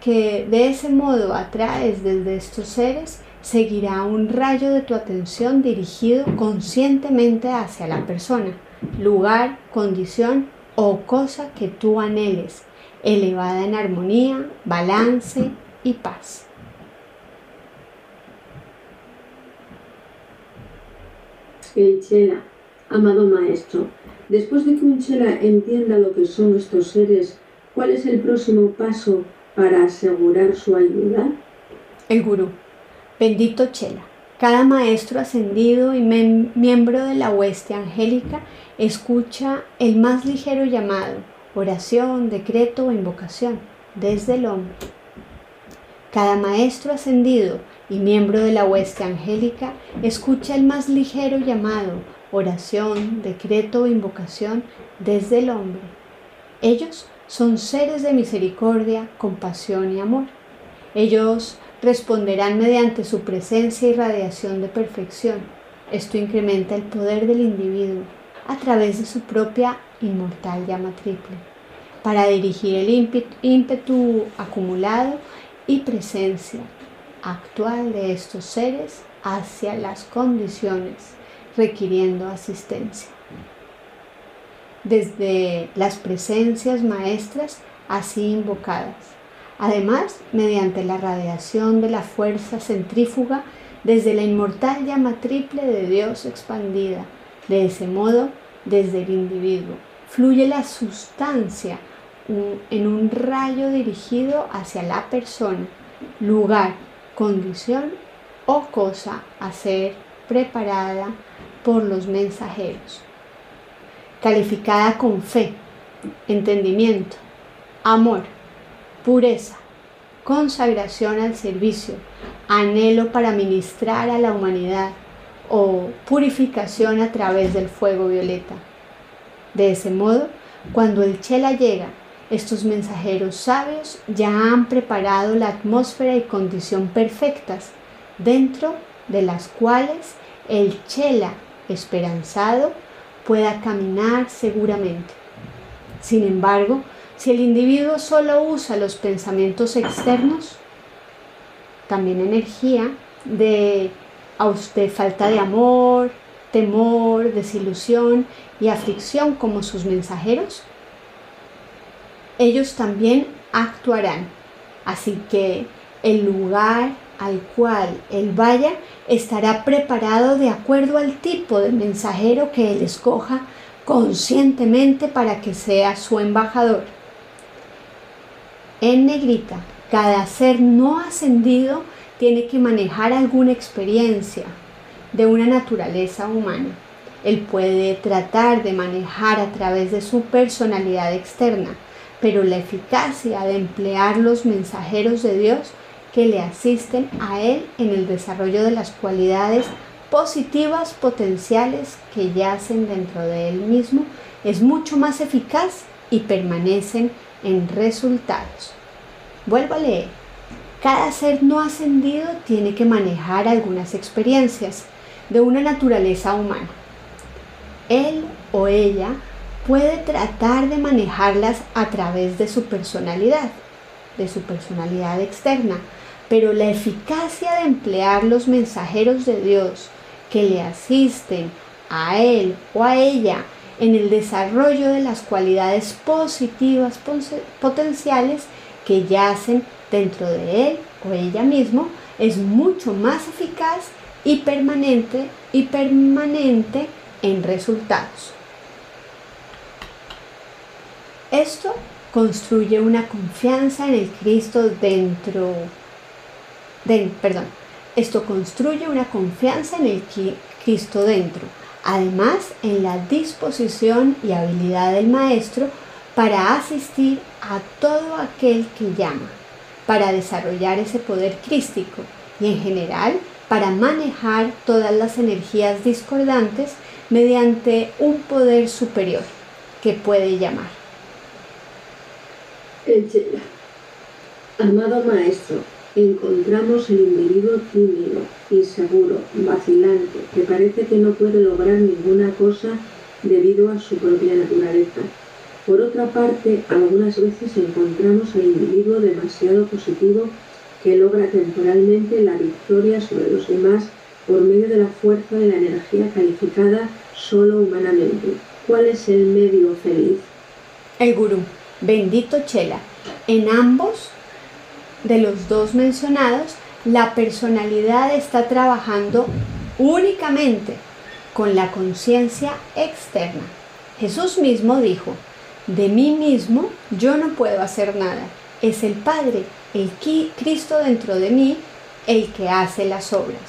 que 0.00 0.46
de 0.48 0.68
ese 0.68 0.88
modo 0.88 1.34
atraes 1.34 2.02
desde 2.02 2.36
estos 2.36 2.68
seres 2.68 3.20
seguirá 3.42 4.02
un 4.04 4.28
rayo 4.28 4.72
de 4.72 4.80
tu 4.80 4.94
atención 4.94 5.62
dirigido 5.62 6.24
conscientemente 6.36 7.50
hacia 7.50 7.86
la 7.88 8.06
persona, 8.06 8.52
lugar, 9.00 9.58
condición 9.72 10.48
o 10.76 11.00
cosa 11.00 11.52
que 11.54 11.68
tú 11.68 12.00
anheles, 12.00 12.62
elevada 13.02 13.64
en 13.64 13.74
armonía, 13.74 14.46
balance 14.64 15.50
y 15.82 15.94
paz. 15.94 16.45
El 21.76 22.00
Chela, 22.00 22.42
amado 22.88 23.28
maestro, 23.28 23.86
después 24.30 24.64
de 24.64 24.76
que 24.76 24.84
un 24.84 24.98
Chela 24.98 25.38
entienda 25.42 25.98
lo 25.98 26.14
que 26.14 26.24
son 26.24 26.56
estos 26.56 26.88
seres, 26.88 27.38
¿cuál 27.74 27.90
es 27.90 28.06
el 28.06 28.20
próximo 28.20 28.70
paso 28.70 29.24
para 29.54 29.84
asegurar 29.84 30.56
su 30.56 30.74
ayuda? 30.74 31.28
El 32.08 32.22
Gurú, 32.22 32.48
bendito 33.20 33.66
Chela. 33.72 34.00
Cada 34.40 34.64
maestro 34.64 35.20
ascendido 35.20 35.94
y 35.94 36.00
miembro 36.00 37.04
de 37.04 37.14
la 37.14 37.30
hueste 37.30 37.74
angélica 37.74 38.40
escucha 38.78 39.62
el 39.78 39.96
más 39.96 40.24
ligero 40.24 40.64
llamado 40.64 41.16
oración, 41.54 42.30
decreto 42.30 42.86
o 42.86 42.92
invocación 42.92 43.58
desde 43.94 44.34
el 44.34 44.46
hombre. 44.46 44.74
Cada 46.12 46.36
maestro 46.36 46.92
ascendido 46.92 47.60
y 47.88 47.98
miembro 47.98 48.40
de 48.40 48.52
la 48.52 48.64
hueste 48.64 49.04
angélica 49.04 49.72
escucha 50.02 50.54
el 50.54 50.64
más 50.64 50.88
ligero 50.88 51.38
llamado, 51.38 52.00
oración, 52.32 53.22
decreto 53.22 53.82
o 53.82 53.86
invocación 53.86 54.64
desde 54.98 55.38
el 55.38 55.50
hombre. 55.50 55.80
Ellos 56.62 57.06
son 57.28 57.58
seres 57.58 58.02
de 58.02 58.12
misericordia, 58.12 59.08
compasión 59.18 59.96
y 59.96 60.00
amor. 60.00 60.24
Ellos 60.94 61.58
responderán 61.82 62.58
mediante 62.58 63.04
su 63.04 63.20
presencia 63.20 63.88
y 63.88 63.92
radiación 63.92 64.62
de 64.62 64.68
perfección. 64.68 65.38
Esto 65.92 66.18
incrementa 66.18 66.74
el 66.74 66.82
poder 66.82 67.26
del 67.26 67.40
individuo 67.40 68.02
a 68.48 68.56
través 68.56 68.98
de 68.98 69.06
su 69.06 69.20
propia 69.20 69.78
inmortal 70.00 70.66
llama 70.66 70.92
triple, 71.02 71.36
para 72.02 72.26
dirigir 72.26 72.76
el 72.76 73.28
ímpetu 73.42 74.24
acumulado 74.38 75.18
y 75.66 75.80
presencia 75.80 76.60
actual 77.26 77.92
de 77.92 78.12
estos 78.12 78.44
seres 78.44 79.02
hacia 79.22 79.74
las 79.74 80.04
condiciones 80.04 81.14
requiriendo 81.56 82.28
asistencia. 82.28 83.08
Desde 84.84 85.68
las 85.74 85.96
presencias 85.96 86.82
maestras 86.82 87.58
así 87.88 88.32
invocadas, 88.32 88.94
además 89.58 90.20
mediante 90.32 90.84
la 90.84 90.98
radiación 90.98 91.80
de 91.80 91.90
la 91.90 92.02
fuerza 92.02 92.60
centrífuga 92.60 93.42
desde 93.82 94.14
la 94.14 94.22
inmortal 94.22 94.84
llama 94.84 95.20
triple 95.20 95.64
de 95.64 95.86
Dios 95.86 96.26
expandida. 96.26 97.04
De 97.48 97.66
ese 97.66 97.86
modo, 97.86 98.30
desde 98.64 99.02
el 99.02 99.10
individuo, 99.10 99.76
fluye 100.08 100.48
la 100.48 100.64
sustancia 100.64 101.78
en 102.28 102.86
un 102.86 103.10
rayo 103.10 103.70
dirigido 103.70 104.48
hacia 104.52 104.82
la 104.82 105.08
persona, 105.08 105.66
lugar, 106.18 106.74
condición 107.16 107.92
o 108.44 108.66
cosa 108.66 109.22
a 109.40 109.50
ser 109.50 109.94
preparada 110.28 111.08
por 111.64 111.82
los 111.82 112.06
mensajeros, 112.06 113.00
calificada 114.22 114.98
con 114.98 115.22
fe, 115.22 115.54
entendimiento, 116.28 117.16
amor, 117.82 118.22
pureza, 119.04 119.56
consagración 120.24 121.18
al 121.20 121.34
servicio, 121.34 121.94
anhelo 122.48 123.10
para 123.12 123.32
ministrar 123.32 124.10
a 124.10 124.18
la 124.18 124.32
humanidad 124.32 124.90
o 125.48 125.88
purificación 126.04 127.00
a 127.00 127.12
través 127.12 127.54
del 127.54 127.70
fuego 127.70 128.08
violeta. 128.08 128.54
De 129.54 129.70
ese 129.70 129.90
modo, 129.90 130.28
cuando 130.72 131.02
el 131.02 131.20
Chela 131.20 131.52
llega, 131.52 131.86
estos 132.30 132.64
mensajeros 132.64 133.36
sabios 133.36 133.98
ya 134.08 134.28
han 134.28 134.68
preparado 134.68 135.34
la 135.36 135.48
atmósfera 135.48 136.16
y 136.16 136.22
condición 136.22 136.88
perfectas, 136.88 137.70
dentro 138.18 138.74
de 139.08 139.22
las 139.22 139.48
cuales 139.48 140.14
el 140.48 140.84
Chela 140.86 141.32
esperanzado 141.68 142.72
pueda 143.26 143.60
caminar 143.60 144.28
seguramente. 144.28 145.14
Sin 146.00 146.24
embargo, 146.24 146.82
si 147.16 147.30
el 147.30 147.40
individuo 147.40 147.98
solo 147.98 148.42
usa 148.42 148.76
los 148.76 148.96
pensamientos 148.96 149.76
externos, 149.76 150.56
también 151.88 152.20
energía 152.20 152.90
de, 153.24 153.90
falta 154.94 155.28
de 155.28 155.38
amor, 155.38 156.10
temor, 156.52 157.32
desilusión 157.32 158.26
y 158.60 158.68
aflicción 158.68 159.34
como 159.34 159.62
sus 159.62 159.84
mensajeros, 159.84 160.62
ellos 162.38 162.74
también 162.74 163.26
actuarán. 163.52 164.28
Así 164.84 165.20
que 165.30 165.66
el 166.02 166.24
lugar 166.24 166.90
al 167.18 167.40
cual 167.56 167.88
él 168.10 168.32
vaya 168.34 168.72
estará 169.08 169.64
preparado 169.64 170.38
de 170.38 170.50
acuerdo 170.50 170.98
al 170.98 171.16
tipo 171.18 171.58
de 171.60 171.72
mensajero 171.72 172.52
que 172.52 172.72
él 172.72 172.82
escoja 172.82 173.42
conscientemente 173.84 175.08
para 175.08 175.40
que 175.40 175.54
sea 175.54 175.96
su 175.96 176.20
embajador. 176.20 176.84
En 178.80 179.06
negrita, 179.06 179.56
cada 179.90 180.26
ser 180.26 180.60
no 180.60 180.98
ascendido 180.98 181.82
tiene 182.18 182.46
que 182.46 182.58
manejar 182.58 183.12
alguna 183.12 183.52
experiencia 183.52 184.44
de 185.12 185.26
una 185.26 185.46
naturaleza 185.46 186.28
humana. 186.28 186.70
Él 187.24 187.40
puede 187.50 187.94
tratar 187.94 188.62
de 188.62 188.72
manejar 188.72 189.40
a 189.40 189.50
través 189.52 189.90
de 189.92 190.00
su 190.00 190.22
personalidad 190.22 191.14
externa, 191.14 191.70
pero 192.20 192.42
la 192.42 192.56
eficacia 192.56 193.40
de 193.40 193.56
emplear 193.56 194.16
los 194.16 194.46
mensajeros 194.46 195.22
de 195.22 195.38
Dios 195.38 195.70
que 196.12 196.26
le 196.26 196.40
asisten 196.40 197.10
a 197.20 197.40
él 197.40 197.66
en 197.78 197.90
el 197.90 198.06
desarrollo 198.06 198.64
de 198.64 198.70
las 198.70 198.90
cualidades 198.90 199.66
positivas 200.10 200.94
potenciales 200.94 201.98
que 202.14 202.32
yacen 202.32 202.88
dentro 202.88 203.20
de 203.20 203.50
él 203.50 203.56
mismo 203.56 204.04
es 204.44 204.62
mucho 204.62 204.96
más 204.96 205.20
eficaz 205.20 205.82
y 206.10 206.20
permanecen 206.20 207.10
en 207.42 207.68
resultados. 207.68 208.72
Vuelvo 209.44 209.74
a 209.74 209.78
leer. 209.78 210.08
Cada 210.82 211.10
ser 211.10 211.42
no 211.42 211.60
ascendido 211.60 212.28
tiene 212.46 212.74
que 212.74 212.84
manejar 212.84 213.48
algunas 213.48 213.94
experiencias 213.94 214.84
de 215.30 215.40
una 215.40 215.60
naturaleza 215.60 216.34
humana. 216.34 216.68
Él 217.88 218.24
o 218.52 218.68
ella 218.68 219.10
puede 219.66 219.98
tratar 219.98 220.68
de 220.68 220.78
manejarlas 220.78 221.58
a 221.74 221.90
través 221.90 222.38
de 222.38 222.48
su 222.48 222.64
personalidad, 222.64 223.50
de 224.16 224.28
su 224.28 224.40
personalidad 224.42 225.20
externa, 225.20 225.76
pero 226.28 226.52
la 226.52 226.70
eficacia 226.70 227.52
de 227.56 227.66
emplear 227.66 228.24
los 228.24 228.48
mensajeros 228.48 229.26
de 229.26 229.40
Dios 229.40 229.88
que 230.30 230.44
le 230.44 230.62
asisten 230.62 231.50
a 231.90 232.18
él 232.18 232.54
o 232.74 232.84
a 232.84 232.96
ella 232.96 233.44
en 233.78 233.94
el 233.94 234.10
desarrollo 234.10 234.88
de 234.88 235.02
las 235.02 235.20
cualidades 235.20 235.96
positivas 236.04 236.98
potenciales 237.60 238.44
que 238.86 239.04
yacen 239.04 239.64
dentro 239.90 240.28
de 240.28 240.68
él 240.68 240.78
o 241.08 241.12
ella 241.12 241.42
mismo 241.42 241.88
es 242.18 242.36
mucho 242.38 242.92
más 242.94 243.28
eficaz 243.28 243.88
y 244.24 244.36
permanente 244.36 245.28
y 245.52 245.64
permanente 245.64 246.88
en 247.22 247.42
resultados. 247.42 248.35
Esto 251.30 251.74
construye 252.12 252.80
una 252.80 253.08
confianza 253.08 253.88
en 253.88 253.94
el 253.94 254.08
Cristo 254.08 254.68
dentro 254.80 255.54
de, 256.84 257.10
perdón, 257.20 257.46
esto 257.96 258.24
construye 258.24 258.88
una 258.88 259.04
confianza 259.04 259.78
en 259.78 259.86
el 259.86 260.02
Cristo 260.64 261.02
dentro, 261.02 261.42
además 261.82 262.52
en 262.62 262.82
la 262.84 262.98
disposición 263.08 264.16
y 264.22 264.32
habilidad 264.32 264.92
del 264.92 265.08
maestro 265.08 265.68
para 266.14 266.54
asistir 266.54 267.18
a 267.42 267.58
todo 267.80 268.16
aquel 268.16 268.66
que 268.78 268.94
llama, 268.94 269.28
para 269.86 270.12
desarrollar 270.12 270.78
ese 270.78 271.00
poder 271.00 271.36
crístico 271.44 272.02
y 272.38 272.46
en 272.52 272.62
general 272.62 273.18
para 273.48 273.70
manejar 273.70 274.52
todas 274.64 274.92
las 274.92 275.18
energías 275.18 275.82
discordantes 275.82 276.74
mediante 277.10 277.92
un 277.98 278.20
poder 278.22 278.68
superior 278.68 279.22
que 279.82 279.92
puede 279.92 280.38
llamar. 280.38 280.85
Amado 284.58 285.02
Maestro, 285.04 285.56
encontramos 285.96 286.88
el 286.88 287.00
individuo 287.00 287.58
tímido, 287.72 288.20
inseguro, 288.48 289.16
vacilante, 289.34 290.20
que 290.32 290.42
parece 290.42 290.86
que 290.86 290.96
no 290.98 291.10
puede 291.14 291.40
lograr 291.40 291.78
ninguna 291.80 292.30
cosa 292.34 292.68
debido 293.24 293.72
a 293.72 293.80
su 293.80 293.96
propia 293.96 294.36
naturaleza. 294.36 295.00
Por 295.66 295.80
otra 295.80 296.06
parte, 296.06 296.62
algunas 296.68 297.20
veces 297.20 297.56
encontramos 297.56 298.32
al 298.36 298.44
individuo 298.44 299.00
demasiado 299.00 299.66
positivo 299.66 300.28
que 300.84 300.96
logra 300.96 301.26
temporalmente 301.26 302.22
la 302.22 302.38
victoria 302.38 303.00
sobre 303.00 303.32
los 303.32 303.48
demás 303.48 303.86
por 304.28 304.42
medio 304.42 304.68
de 304.68 304.76
la 304.76 304.86
fuerza 304.86 305.34
de 305.34 305.48
la 305.48 305.56
energía 305.56 306.08
calificada 306.14 306.88
solo 307.16 307.58
humanamente. 307.58 308.34
¿Cuál 308.68 308.86
es 308.86 309.08
el 309.08 309.26
medio 309.26 309.74
feliz? 309.82 310.18
El 311.00 311.14
gurú, 311.14 311.38
bendito 311.80 312.40
Chela. 312.46 312.78
En 313.26 313.48
ambos 313.48 314.10
de 315.04 315.18
los 315.18 315.48
dos 315.48 315.74
mencionados, 315.74 316.54
la 316.84 317.14
personalidad 317.14 318.14
está 318.14 318.48
trabajando 318.48 319.26
únicamente 319.78 320.74
con 321.34 321.54
la 321.54 321.70
conciencia 321.70 322.52
externa. 322.76 323.42
Jesús 323.98 324.38
mismo 324.38 324.80
dijo, 324.80 325.14
de 325.66 325.88
mí 325.88 326.12
mismo 326.12 326.70
yo 326.90 327.16
no 327.16 327.30
puedo 327.30 327.60
hacer 327.60 327.96
nada. 327.96 328.22
Es 328.62 328.82
el 328.84 328.94
Padre, 328.94 329.44
el 329.74 329.90
Cristo 330.36 330.78
dentro 330.78 331.16
de 331.16 331.30
mí, 331.30 331.56
el 332.06 332.32
que 332.32 332.48
hace 332.48 332.84
las 332.84 333.12
obras. 333.12 333.40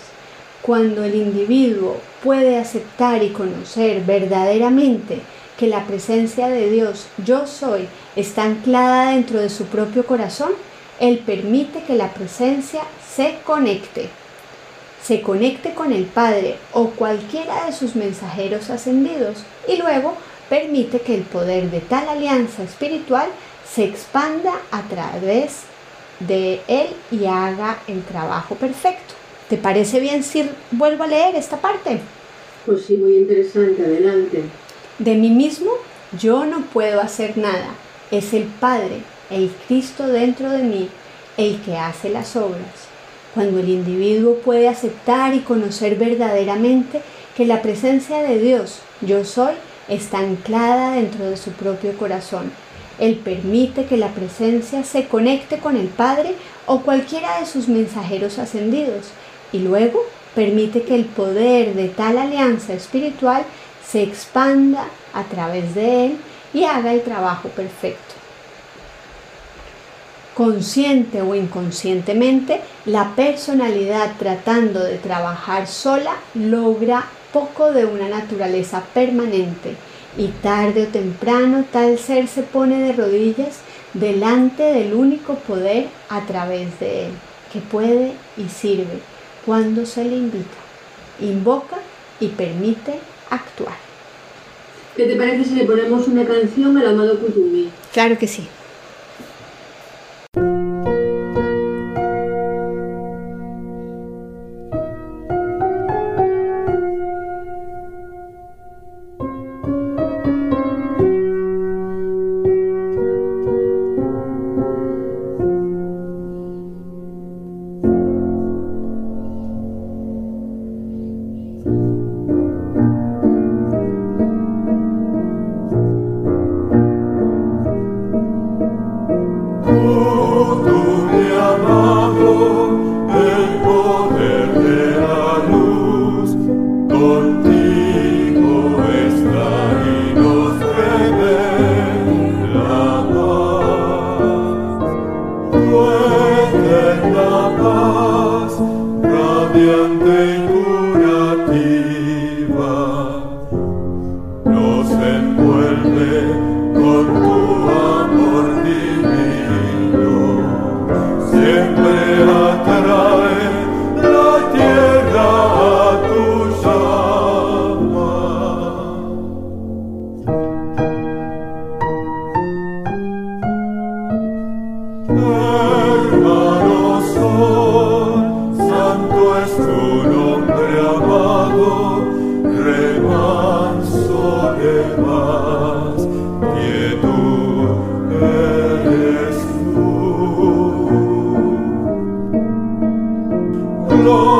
Cuando 0.61 1.03
el 1.03 1.15
individuo 1.15 1.97
puede 2.23 2.57
aceptar 2.57 3.23
y 3.23 3.29
conocer 3.29 4.03
verdaderamente 4.03 5.21
que 5.57 5.67
la 5.67 5.85
presencia 5.85 6.47
de 6.47 6.69
Dios, 6.69 7.07
yo 7.25 7.47
soy, 7.47 7.87
está 8.15 8.43
anclada 8.43 9.11
dentro 9.11 9.39
de 9.39 9.49
su 9.49 9.65
propio 9.65 10.05
corazón, 10.05 10.51
Él 10.99 11.19
permite 11.25 11.83
que 11.83 11.95
la 11.95 12.13
presencia 12.13 12.81
se 13.15 13.37
conecte. 13.45 14.09
Se 15.03 15.21
conecte 15.21 15.73
con 15.73 15.91
el 15.91 16.05
Padre 16.05 16.57
o 16.73 16.89
cualquiera 16.89 17.65
de 17.65 17.73
sus 17.73 17.95
mensajeros 17.95 18.69
ascendidos 18.69 19.37
y 19.67 19.77
luego 19.77 20.15
permite 20.49 21.01
que 21.01 21.15
el 21.15 21.23
poder 21.23 21.71
de 21.71 21.79
tal 21.79 22.09
alianza 22.09 22.63
espiritual 22.63 23.29
se 23.73 23.83
expanda 23.83 24.53
a 24.71 24.81
través 24.83 25.61
de 26.19 26.61
Él 26.67 26.87
y 27.11 27.25
haga 27.25 27.79
el 27.87 28.01
trabajo 28.03 28.55
perfecto. 28.55 29.13
¿Te 29.49 29.57
parece 29.57 29.99
bien 29.99 30.23
si 30.23 30.49
vuelvo 30.71 31.03
a 31.03 31.07
leer 31.07 31.35
esta 31.35 31.57
parte? 31.57 31.99
Pues 32.65 32.85
sí, 32.85 32.97
muy 32.97 33.17
interesante, 33.17 33.83
adelante. 33.83 34.43
De 34.99 35.13
mí 35.13 35.29
mismo 35.29 35.71
yo 36.19 36.45
no 36.45 36.61
puedo 36.61 37.01
hacer 37.01 37.37
nada. 37.37 37.69
Es 38.09 38.33
el 38.33 38.43
Padre, 38.43 39.01
el 39.29 39.51
Cristo 39.67 40.07
dentro 40.07 40.49
de 40.49 40.63
mí, 40.63 40.89
el 41.37 41.61
que 41.61 41.77
hace 41.77 42.09
las 42.09 42.35
obras. 42.35 42.87
Cuando 43.33 43.59
el 43.59 43.69
individuo 43.69 44.37
puede 44.37 44.67
aceptar 44.67 45.35
y 45.35 45.41
conocer 45.41 45.97
verdaderamente 45.97 47.01
que 47.35 47.45
la 47.45 47.61
presencia 47.61 48.23
de 48.23 48.39
Dios, 48.39 48.79
yo 49.01 49.23
soy, 49.23 49.53
está 49.87 50.19
anclada 50.19 50.95
dentro 50.95 51.25
de 51.25 51.37
su 51.37 51.51
propio 51.51 51.95
corazón. 51.97 52.51
Él 52.99 53.21
permite 53.23 53.85
que 53.85 53.97
la 53.97 54.09
presencia 54.09 54.83
se 54.83 55.07
conecte 55.07 55.59
con 55.59 55.77
el 55.77 55.87
Padre 55.87 56.33
o 56.65 56.81
cualquiera 56.81 57.39
de 57.39 57.45
sus 57.45 57.67
mensajeros 57.67 58.39
ascendidos 58.39 59.11
y 59.53 59.59
luego 59.59 60.01
permite 60.33 60.81
que 60.81 60.95
el 60.95 61.05
poder 61.05 61.75
de 61.75 61.89
tal 61.89 62.17
alianza 62.17 62.73
espiritual 62.73 63.43
se 63.89 64.03
expanda 64.03 64.85
a 65.13 65.23
través 65.23 65.73
de 65.75 66.05
él 66.05 66.17
y 66.53 66.65
haga 66.65 66.93
el 66.93 67.01
trabajo 67.01 67.49
perfecto. 67.49 68.15
Consciente 70.35 71.21
o 71.21 71.33
inconscientemente, 71.33 72.61
la 72.85 73.15
personalidad 73.15 74.11
tratando 74.19 74.83
de 74.83 74.97
trabajar 74.97 75.67
sola 75.67 76.15
logra 76.35 77.05
poco 77.33 77.71
de 77.71 77.85
una 77.85 78.07
naturaleza 78.07 78.83
permanente 78.93 79.75
y 80.15 80.27
tarde 80.27 80.83
o 80.83 80.87
temprano 80.87 81.65
tal 81.71 81.97
ser 81.97 82.27
se 82.27 82.43
pone 82.43 82.79
de 82.79 82.93
rodillas 82.93 83.59
delante 83.93 84.63
del 84.63 84.93
único 84.93 85.35
poder 85.35 85.87
a 86.09 86.21
través 86.21 86.79
de 86.79 87.07
él, 87.07 87.11
que 87.51 87.59
puede 87.59 88.13
y 88.37 88.49
sirve 88.49 88.99
cuando 89.45 89.85
se 89.85 90.03
le 90.03 90.17
invita, 90.17 90.57
invoca 91.19 91.77
y 92.19 92.27
permite 92.27 92.99
actuar. 93.29 93.75
¿Qué 94.95 95.05
te 95.05 95.15
parece 95.15 95.45
si 95.45 95.55
le 95.55 95.65
ponemos 95.65 96.07
una 96.07 96.25
canción 96.25 96.77
al 96.77 96.87
amado 96.87 97.19
Kutumi? 97.19 97.69
Claro 97.93 98.17
que 98.17 98.27
sí. 98.27 98.47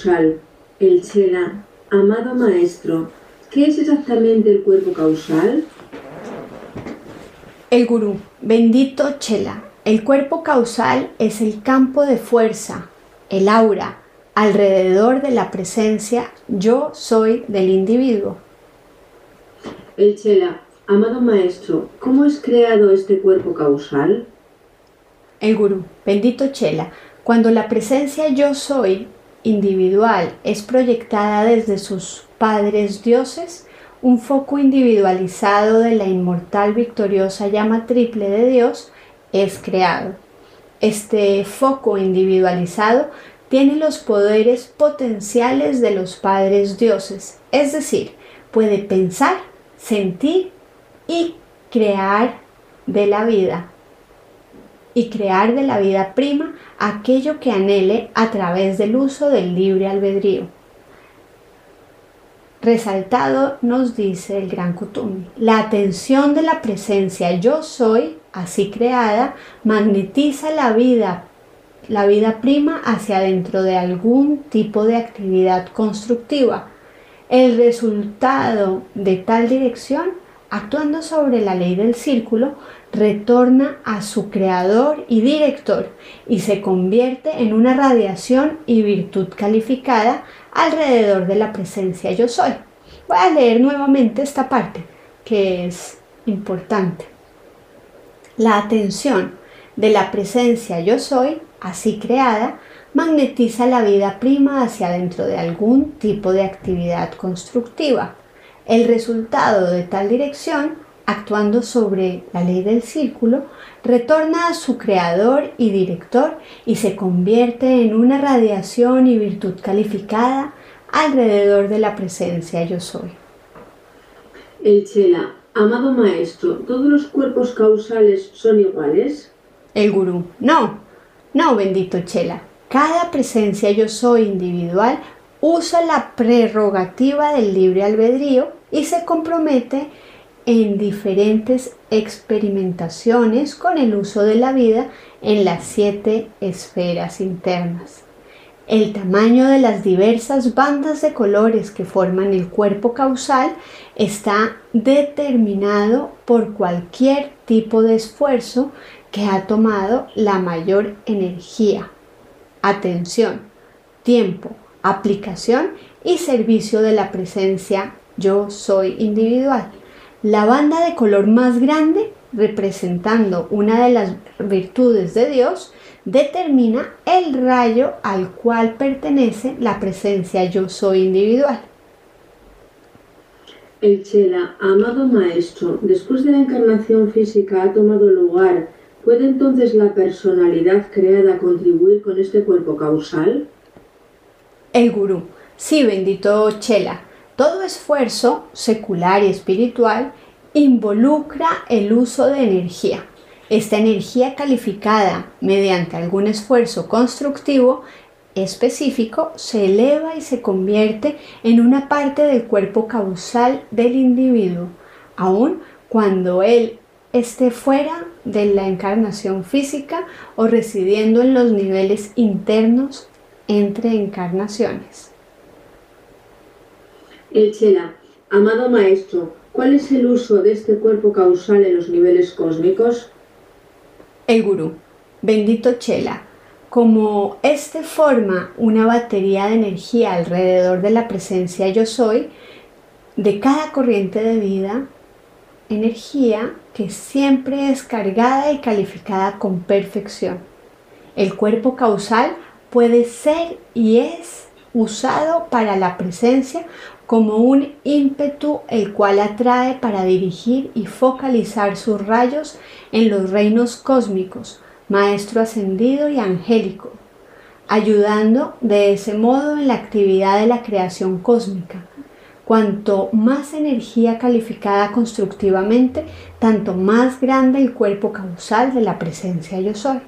causal, 0.00 0.40
el 0.78 1.02
Chela. 1.02 1.64
Amado 1.90 2.34
Maestro, 2.34 3.10
¿qué 3.50 3.66
es 3.66 3.78
exactamente 3.78 4.50
el 4.50 4.62
cuerpo 4.62 4.92
causal? 4.92 5.64
El 7.70 7.86
gurú, 7.86 8.16
bendito 8.40 9.18
Chela. 9.18 9.64
El 9.84 10.04
cuerpo 10.04 10.42
causal 10.42 11.10
es 11.18 11.40
el 11.40 11.62
campo 11.62 12.06
de 12.06 12.16
fuerza, 12.16 12.88
el 13.28 13.48
aura, 13.48 13.98
alrededor 14.34 15.20
de 15.20 15.32
la 15.32 15.50
presencia 15.50 16.30
yo 16.48 16.90
soy 16.94 17.44
del 17.48 17.68
individuo. 17.68 18.36
El 19.96 20.16
Chela, 20.16 20.62
amado 20.86 21.20
Maestro, 21.20 21.90
¿cómo 21.98 22.24
es 22.24 22.40
creado 22.40 22.90
este 22.90 23.18
cuerpo 23.18 23.52
causal? 23.54 24.26
El 25.40 25.56
gurú, 25.56 25.84
bendito 26.06 26.52
Chela, 26.52 26.92
cuando 27.24 27.50
la 27.50 27.68
presencia 27.68 28.28
yo 28.28 28.54
soy 28.54 29.08
individual 29.42 30.32
es 30.44 30.62
proyectada 30.62 31.44
desde 31.44 31.78
sus 31.78 32.24
padres 32.38 33.02
dioses, 33.02 33.66
un 34.02 34.18
foco 34.18 34.58
individualizado 34.58 35.80
de 35.80 35.94
la 35.94 36.06
inmortal 36.06 36.74
victoriosa 36.74 37.48
llama 37.48 37.86
triple 37.86 38.28
de 38.30 38.48
Dios 38.48 38.92
es 39.32 39.58
creado. 39.58 40.14
Este 40.80 41.44
foco 41.44 41.98
individualizado 41.98 43.10
tiene 43.48 43.76
los 43.76 43.98
poderes 43.98 44.66
potenciales 44.66 45.80
de 45.80 45.90
los 45.90 46.16
padres 46.16 46.78
dioses, 46.78 47.38
es 47.52 47.72
decir, 47.72 48.12
puede 48.50 48.78
pensar, 48.78 49.36
sentir 49.76 50.52
y 51.06 51.34
crear 51.70 52.38
de 52.86 53.06
la 53.06 53.24
vida 53.24 53.70
y 54.94 55.08
crear 55.08 55.54
de 55.54 55.62
la 55.62 55.78
vida 55.78 56.14
prima 56.14 56.54
aquello 56.78 57.40
que 57.40 57.50
anhele 57.50 58.10
a 58.14 58.30
través 58.30 58.78
del 58.78 58.96
uso 58.96 59.28
del 59.28 59.54
libre 59.54 59.86
albedrío. 59.86 60.48
Resaltado 62.62 63.56
nos 63.62 63.96
dice 63.96 64.36
el 64.36 64.50
gran 64.50 64.74
Kutumi, 64.74 65.26
la 65.38 65.60
atención 65.60 66.34
de 66.34 66.42
la 66.42 66.60
presencia 66.60 67.32
yo 67.36 67.62
soy, 67.62 68.18
así 68.34 68.70
creada, 68.70 69.34
magnetiza 69.64 70.50
la 70.50 70.72
vida, 70.74 71.24
la 71.88 72.06
vida 72.06 72.42
prima 72.42 72.82
hacia 72.84 73.20
dentro 73.20 73.62
de 73.62 73.78
algún 73.78 74.42
tipo 74.50 74.84
de 74.84 74.96
actividad 74.96 75.68
constructiva. 75.68 76.68
El 77.30 77.56
resultado 77.56 78.82
de 78.94 79.16
tal 79.16 79.48
dirección, 79.48 80.10
actuando 80.50 81.00
sobre 81.00 81.40
la 81.40 81.54
ley 81.54 81.76
del 81.76 81.94
círculo, 81.94 82.56
retorna 82.92 83.78
a 83.84 84.02
su 84.02 84.30
creador 84.30 85.04
y 85.08 85.20
director 85.20 85.90
y 86.28 86.40
se 86.40 86.60
convierte 86.60 87.42
en 87.42 87.52
una 87.52 87.74
radiación 87.74 88.58
y 88.66 88.82
virtud 88.82 89.28
calificada 89.36 90.24
alrededor 90.52 91.26
de 91.26 91.36
la 91.36 91.52
presencia 91.52 92.10
yo 92.12 92.28
soy. 92.28 92.52
Voy 93.06 93.18
a 93.18 93.30
leer 93.30 93.60
nuevamente 93.60 94.22
esta 94.22 94.48
parte 94.48 94.84
que 95.24 95.66
es 95.66 95.98
importante. 96.26 97.06
La 98.36 98.58
atención 98.58 99.34
de 99.76 99.90
la 99.90 100.10
presencia 100.10 100.80
yo 100.80 100.98
soy, 100.98 101.40
así 101.60 101.98
creada, 101.98 102.58
magnetiza 102.94 103.66
la 103.66 103.82
vida 103.82 104.18
prima 104.18 104.62
hacia 104.62 104.90
dentro 104.90 105.26
de 105.26 105.38
algún 105.38 105.92
tipo 105.92 106.32
de 106.32 106.42
actividad 106.42 107.12
constructiva. 107.14 108.16
El 108.66 108.86
resultado 108.88 109.70
de 109.70 109.82
tal 109.84 110.08
dirección, 110.08 110.76
actuando 111.10 111.62
sobre 111.62 112.24
la 112.32 112.42
ley 112.42 112.62
del 112.62 112.82
círculo, 112.82 113.44
retorna 113.82 114.48
a 114.48 114.54
su 114.54 114.78
creador 114.78 115.52
y 115.58 115.70
director 115.70 116.38
y 116.66 116.76
se 116.76 116.96
convierte 116.96 117.82
en 117.82 117.94
una 117.94 118.20
radiación 118.20 119.06
y 119.06 119.18
virtud 119.18 119.54
calificada 119.62 120.54
alrededor 120.92 121.68
de 121.68 121.78
la 121.78 121.96
presencia 121.96 122.64
yo 122.64 122.80
soy. 122.80 123.10
El 124.62 124.84
Chela, 124.84 125.34
amado 125.54 125.92
maestro, 125.92 126.54
¿todos 126.66 126.86
los 126.86 127.06
cuerpos 127.06 127.52
causales 127.52 128.30
son 128.34 128.60
iguales? 128.60 129.32
El 129.74 129.92
gurú, 129.92 130.24
no, 130.38 130.80
no, 131.32 131.56
bendito 131.56 132.00
Chela. 132.00 132.42
Cada 132.68 133.10
presencia 133.10 133.70
yo 133.70 133.88
soy 133.88 134.22
individual 134.22 135.00
usa 135.40 135.82
la 135.82 136.14
prerrogativa 136.14 137.32
del 137.32 137.54
libre 137.54 137.82
albedrío 137.82 138.48
y 138.70 138.84
se 138.84 139.04
compromete 139.04 139.88
en 140.46 140.78
diferentes 140.78 141.76
experimentaciones 141.90 143.54
con 143.54 143.78
el 143.78 143.94
uso 143.94 144.22
de 144.22 144.34
la 144.34 144.52
vida 144.52 144.88
en 145.22 145.44
las 145.44 145.64
siete 145.64 146.28
esferas 146.40 147.20
internas. 147.20 148.04
El 148.66 148.92
tamaño 148.92 149.48
de 149.48 149.58
las 149.58 149.82
diversas 149.82 150.54
bandas 150.54 151.00
de 151.02 151.12
colores 151.12 151.72
que 151.72 151.84
forman 151.84 152.32
el 152.32 152.48
cuerpo 152.48 152.94
causal 152.94 153.52
está 153.96 154.56
determinado 154.72 156.12
por 156.24 156.54
cualquier 156.54 157.32
tipo 157.46 157.82
de 157.82 157.96
esfuerzo 157.96 158.70
que 159.10 159.24
ha 159.26 159.48
tomado 159.48 160.06
la 160.14 160.38
mayor 160.38 160.94
energía, 161.06 161.90
atención, 162.62 163.40
tiempo, 164.04 164.50
aplicación 164.82 165.72
y 166.04 166.18
servicio 166.18 166.80
de 166.80 166.92
la 166.92 167.10
presencia 167.10 167.94
yo 168.16 168.50
soy 168.50 168.96
individual. 168.98 169.72
La 170.22 170.44
banda 170.44 170.84
de 170.84 170.94
color 170.94 171.26
más 171.26 171.58
grande, 171.60 172.12
representando 172.34 173.48
una 173.50 173.86
de 173.86 173.92
las 173.92 174.16
virtudes 174.38 175.14
de 175.14 175.30
Dios, 175.30 175.72
determina 176.04 176.92
el 177.06 177.32
rayo 177.32 177.92
al 178.02 178.30
cual 178.32 178.74
pertenece 178.74 179.56
la 179.58 179.80
presencia 179.80 180.44
yo 180.44 180.68
soy 180.68 181.04
individual. 181.04 181.62
El 183.80 184.02
Chela, 184.02 184.56
amado 184.60 185.06
maestro, 185.06 185.78
después 185.80 186.22
de 186.22 186.32
la 186.32 186.40
encarnación 186.40 187.10
física 187.12 187.62
ha 187.62 187.72
tomado 187.72 188.10
lugar, 188.10 188.68
¿puede 189.02 189.24
entonces 189.24 189.72
la 189.72 189.94
personalidad 189.94 190.88
creada 190.92 191.38
contribuir 191.38 192.02
con 192.02 192.18
este 192.18 192.42
cuerpo 192.42 192.76
causal? 192.76 193.48
El 194.74 194.92
gurú, 194.92 195.22
sí, 195.56 195.82
bendito 195.82 196.50
Chela, 196.60 197.04
todo 197.40 197.62
esfuerzo 197.62 198.44
secular 198.52 199.22
y 199.22 199.28
espiritual 199.28 200.12
involucra 200.52 201.48
el 201.70 201.90
uso 201.94 202.26
de 202.26 202.42
energía. 202.42 203.06
Esta 203.48 203.78
energía 203.78 204.34
calificada 204.34 205.32
mediante 205.40 205.96
algún 205.96 206.26
esfuerzo 206.26 206.86
constructivo 206.86 207.80
específico 208.34 209.32
se 209.36 209.64
eleva 209.64 210.16
y 210.16 210.20
se 210.20 210.42
convierte 210.42 211.16
en 211.42 211.60
una 211.60 211.88
parte 211.88 212.24
del 212.24 212.44
cuerpo 212.44 212.86
causal 212.86 213.64
del 213.70 213.96
individuo, 213.96 214.66
aun 215.16 215.62
cuando 215.88 216.42
él 216.42 216.78
esté 217.14 217.50
fuera 217.50 218.04
de 218.26 218.52
la 218.54 218.68
encarnación 218.68 219.44
física 219.44 220.06
o 220.36 220.46
residiendo 220.46 221.22
en 221.22 221.32
los 221.32 221.52
niveles 221.52 222.12
internos 222.16 223.08
entre 223.48 223.94
encarnaciones. 223.94 225.09
El 227.32 227.52
Chela, 227.52 227.94
amado 228.28 228.68
maestro, 228.68 229.34
¿cuál 229.52 229.74
es 229.74 229.92
el 229.92 230.06
uso 230.06 230.42
de 230.42 230.50
este 230.50 230.78
cuerpo 230.78 231.12
causal 231.12 231.64
en 231.64 231.76
los 231.76 231.88
niveles 231.88 232.32
cósmicos? 232.32 233.08
El 234.26 234.42
gurú, 234.42 234.72
bendito 235.22 235.74
Chela, 235.74 236.22
como 236.70 237.36
este 237.42 237.84
forma 237.84 238.52
una 238.56 238.84
batería 238.84 239.46
de 239.46 239.54
energía 239.54 240.14
alrededor 240.14 240.82
de 240.82 240.90
la 240.90 241.06
presencia 241.06 241.68
yo 241.68 241.86
soy, 241.86 242.30
de 243.14 243.38
cada 243.38 243.70
corriente 243.70 244.20
de 244.24 244.40
vida, 244.40 244.88
energía 245.68 246.54
que 246.74 246.90
siempre 246.90 247.70
es 247.70 247.84
cargada 247.84 248.50
y 248.50 248.58
calificada 248.58 249.38
con 249.38 249.60
perfección. 249.60 250.38
El 251.14 251.36
cuerpo 251.36 251.76
causal 251.76 252.32
puede 252.70 253.04
ser 253.04 253.58
y 253.72 253.98
es 253.98 254.48
usado 254.72 255.46
para 255.50 255.76
la 255.76 255.96
presencia 255.96 256.64
como 257.10 257.38
un 257.38 257.72
ímpetu 257.82 258.60
el 258.68 258.92
cual 258.92 259.18
atrae 259.18 259.74
para 259.80 260.04
dirigir 260.04 260.70
y 260.76 260.86
focalizar 260.86 261.76
sus 261.76 262.06
rayos 262.06 262.56
en 262.92 263.10
los 263.10 263.30
reinos 263.30 263.74
cósmicos, 263.74 264.60
maestro 264.88 265.40
ascendido 265.40 266.08
y 266.08 266.20
angélico, 266.20 266.92
ayudando 267.66 268.54
de 268.60 268.92
ese 268.92 269.14
modo 269.14 269.58
en 269.58 269.66
la 269.66 269.74
actividad 269.74 270.38
de 270.38 270.46
la 270.46 270.62
creación 270.62 271.18
cósmica. 271.18 271.84
Cuanto 272.44 273.08
más 273.12 273.54
energía 273.54 274.16
calificada 274.16 274.92
constructivamente, 274.92 276.04
tanto 276.38 276.74
más 276.74 277.20
grande 277.20 277.58
el 277.60 277.74
cuerpo 277.74 278.12
causal 278.12 278.72
de 278.72 278.82
la 278.82 279.00
presencia 279.00 279.60
yo 279.60 279.74
soy 279.74 279.98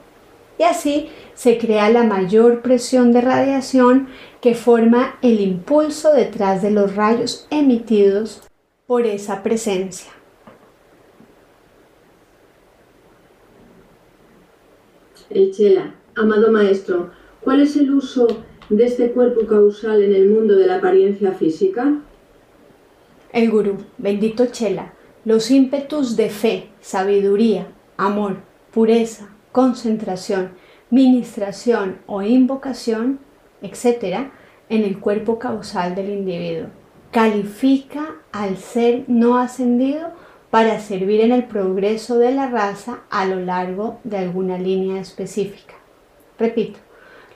y 0.62 0.64
así 0.64 1.08
se 1.34 1.58
crea 1.58 1.90
la 1.90 2.04
mayor 2.04 2.62
presión 2.62 3.10
de 3.10 3.20
radiación 3.20 4.06
que 4.40 4.54
forma 4.54 5.18
el 5.20 5.40
impulso 5.40 6.12
detrás 6.12 6.62
de 6.62 6.70
los 6.70 6.94
rayos 6.94 7.48
emitidos 7.50 8.42
por 8.86 9.04
esa 9.04 9.42
presencia. 9.42 10.12
Echela, 15.30 15.96
amado 16.14 16.52
maestro, 16.52 17.10
¿cuál 17.40 17.62
es 17.62 17.74
el 17.74 17.90
uso 17.90 18.28
de 18.68 18.84
este 18.84 19.10
cuerpo 19.10 19.44
causal 19.48 20.00
en 20.00 20.14
el 20.14 20.28
mundo 20.28 20.54
de 20.54 20.68
la 20.68 20.76
apariencia 20.76 21.32
física? 21.32 21.92
El 23.32 23.50
gurú, 23.50 23.78
bendito 23.98 24.46
Chela, 24.46 24.94
los 25.24 25.50
ímpetus 25.50 26.14
de 26.14 26.30
fe, 26.30 26.68
sabiduría, 26.80 27.66
amor, 27.96 28.36
pureza, 28.70 29.31
concentración, 29.52 30.52
ministración 30.90 31.98
o 32.06 32.22
invocación, 32.22 33.20
etc., 33.62 34.28
en 34.68 34.84
el 34.84 34.98
cuerpo 34.98 35.38
causal 35.38 35.94
del 35.94 36.10
individuo. 36.10 36.68
Califica 37.10 38.16
al 38.32 38.56
ser 38.56 39.04
no 39.06 39.36
ascendido 39.36 40.10
para 40.50 40.80
servir 40.80 41.20
en 41.20 41.32
el 41.32 41.44
progreso 41.44 42.18
de 42.18 42.32
la 42.32 42.48
raza 42.48 43.00
a 43.10 43.24
lo 43.26 43.40
largo 43.40 44.00
de 44.04 44.18
alguna 44.18 44.58
línea 44.58 45.00
específica. 45.00 45.74
Repito, 46.38 46.78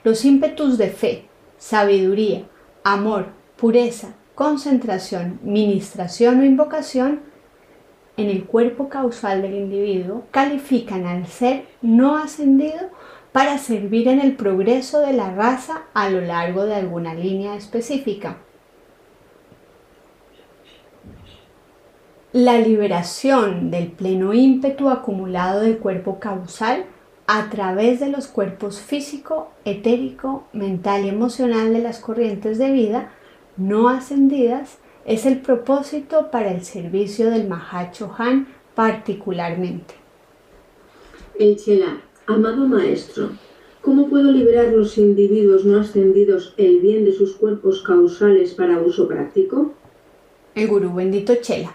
los 0.03 0.25
ímpetus 0.25 0.77
de 0.77 0.89
fe, 0.89 1.25
sabiduría, 1.57 2.43
amor, 2.83 3.27
pureza, 3.55 4.15
concentración, 4.35 5.39
ministración 5.43 6.39
o 6.39 6.45
invocación 6.45 7.21
en 8.17 8.29
el 8.29 8.45
cuerpo 8.45 8.89
causal 8.89 9.43
del 9.43 9.53
individuo 9.53 10.23
califican 10.31 11.05
al 11.05 11.27
ser 11.27 11.65
no 11.81 12.17
ascendido 12.17 12.89
para 13.31 13.59
servir 13.59 14.07
en 14.07 14.19
el 14.19 14.35
progreso 14.35 14.99
de 14.99 15.13
la 15.13 15.31
raza 15.31 15.83
a 15.93 16.09
lo 16.09 16.21
largo 16.21 16.65
de 16.65 16.75
alguna 16.75 17.13
línea 17.13 17.55
específica. 17.55 18.37
La 22.33 22.59
liberación 22.59 23.71
del 23.71 23.87
pleno 23.87 24.33
ímpetu 24.33 24.89
acumulado 24.89 25.61
del 25.61 25.77
cuerpo 25.77 26.19
causal 26.19 26.85
a 27.27 27.49
través 27.49 27.99
de 27.99 28.09
los 28.09 28.27
cuerpos 28.27 28.79
físico, 28.79 29.51
etérico, 29.65 30.45
mental 30.53 31.05
y 31.05 31.09
emocional 31.09 31.73
de 31.73 31.79
las 31.79 31.99
corrientes 31.99 32.57
de 32.57 32.71
vida 32.71 33.11
no 33.57 33.89
ascendidas 33.89 34.77
es 35.07 35.25
el 35.25 35.39
propósito 35.39 36.29
para 36.29 36.51
el 36.51 36.63
servicio 36.65 37.31
del 37.31 37.47
Mahacho 37.47 38.13
Han 38.17 38.47
particularmente. 38.75 39.95
El 41.39 41.55
Chela, 41.55 42.01
amado 42.27 42.67
maestro, 42.67 43.29
¿cómo 43.81 44.09
puedo 44.09 44.33
liberar 44.33 44.67
los 44.67 44.97
individuos 44.97 45.63
no 45.63 45.79
ascendidos 45.79 46.53
el 46.57 46.81
bien 46.81 47.05
de 47.05 47.13
sus 47.13 47.37
cuerpos 47.37 47.81
causales 47.83 48.53
para 48.53 48.79
uso 48.79 49.07
práctico? 49.07 49.73
El 50.53 50.67
Gurú 50.67 50.93
bendito 50.93 51.35
Chela. 51.35 51.73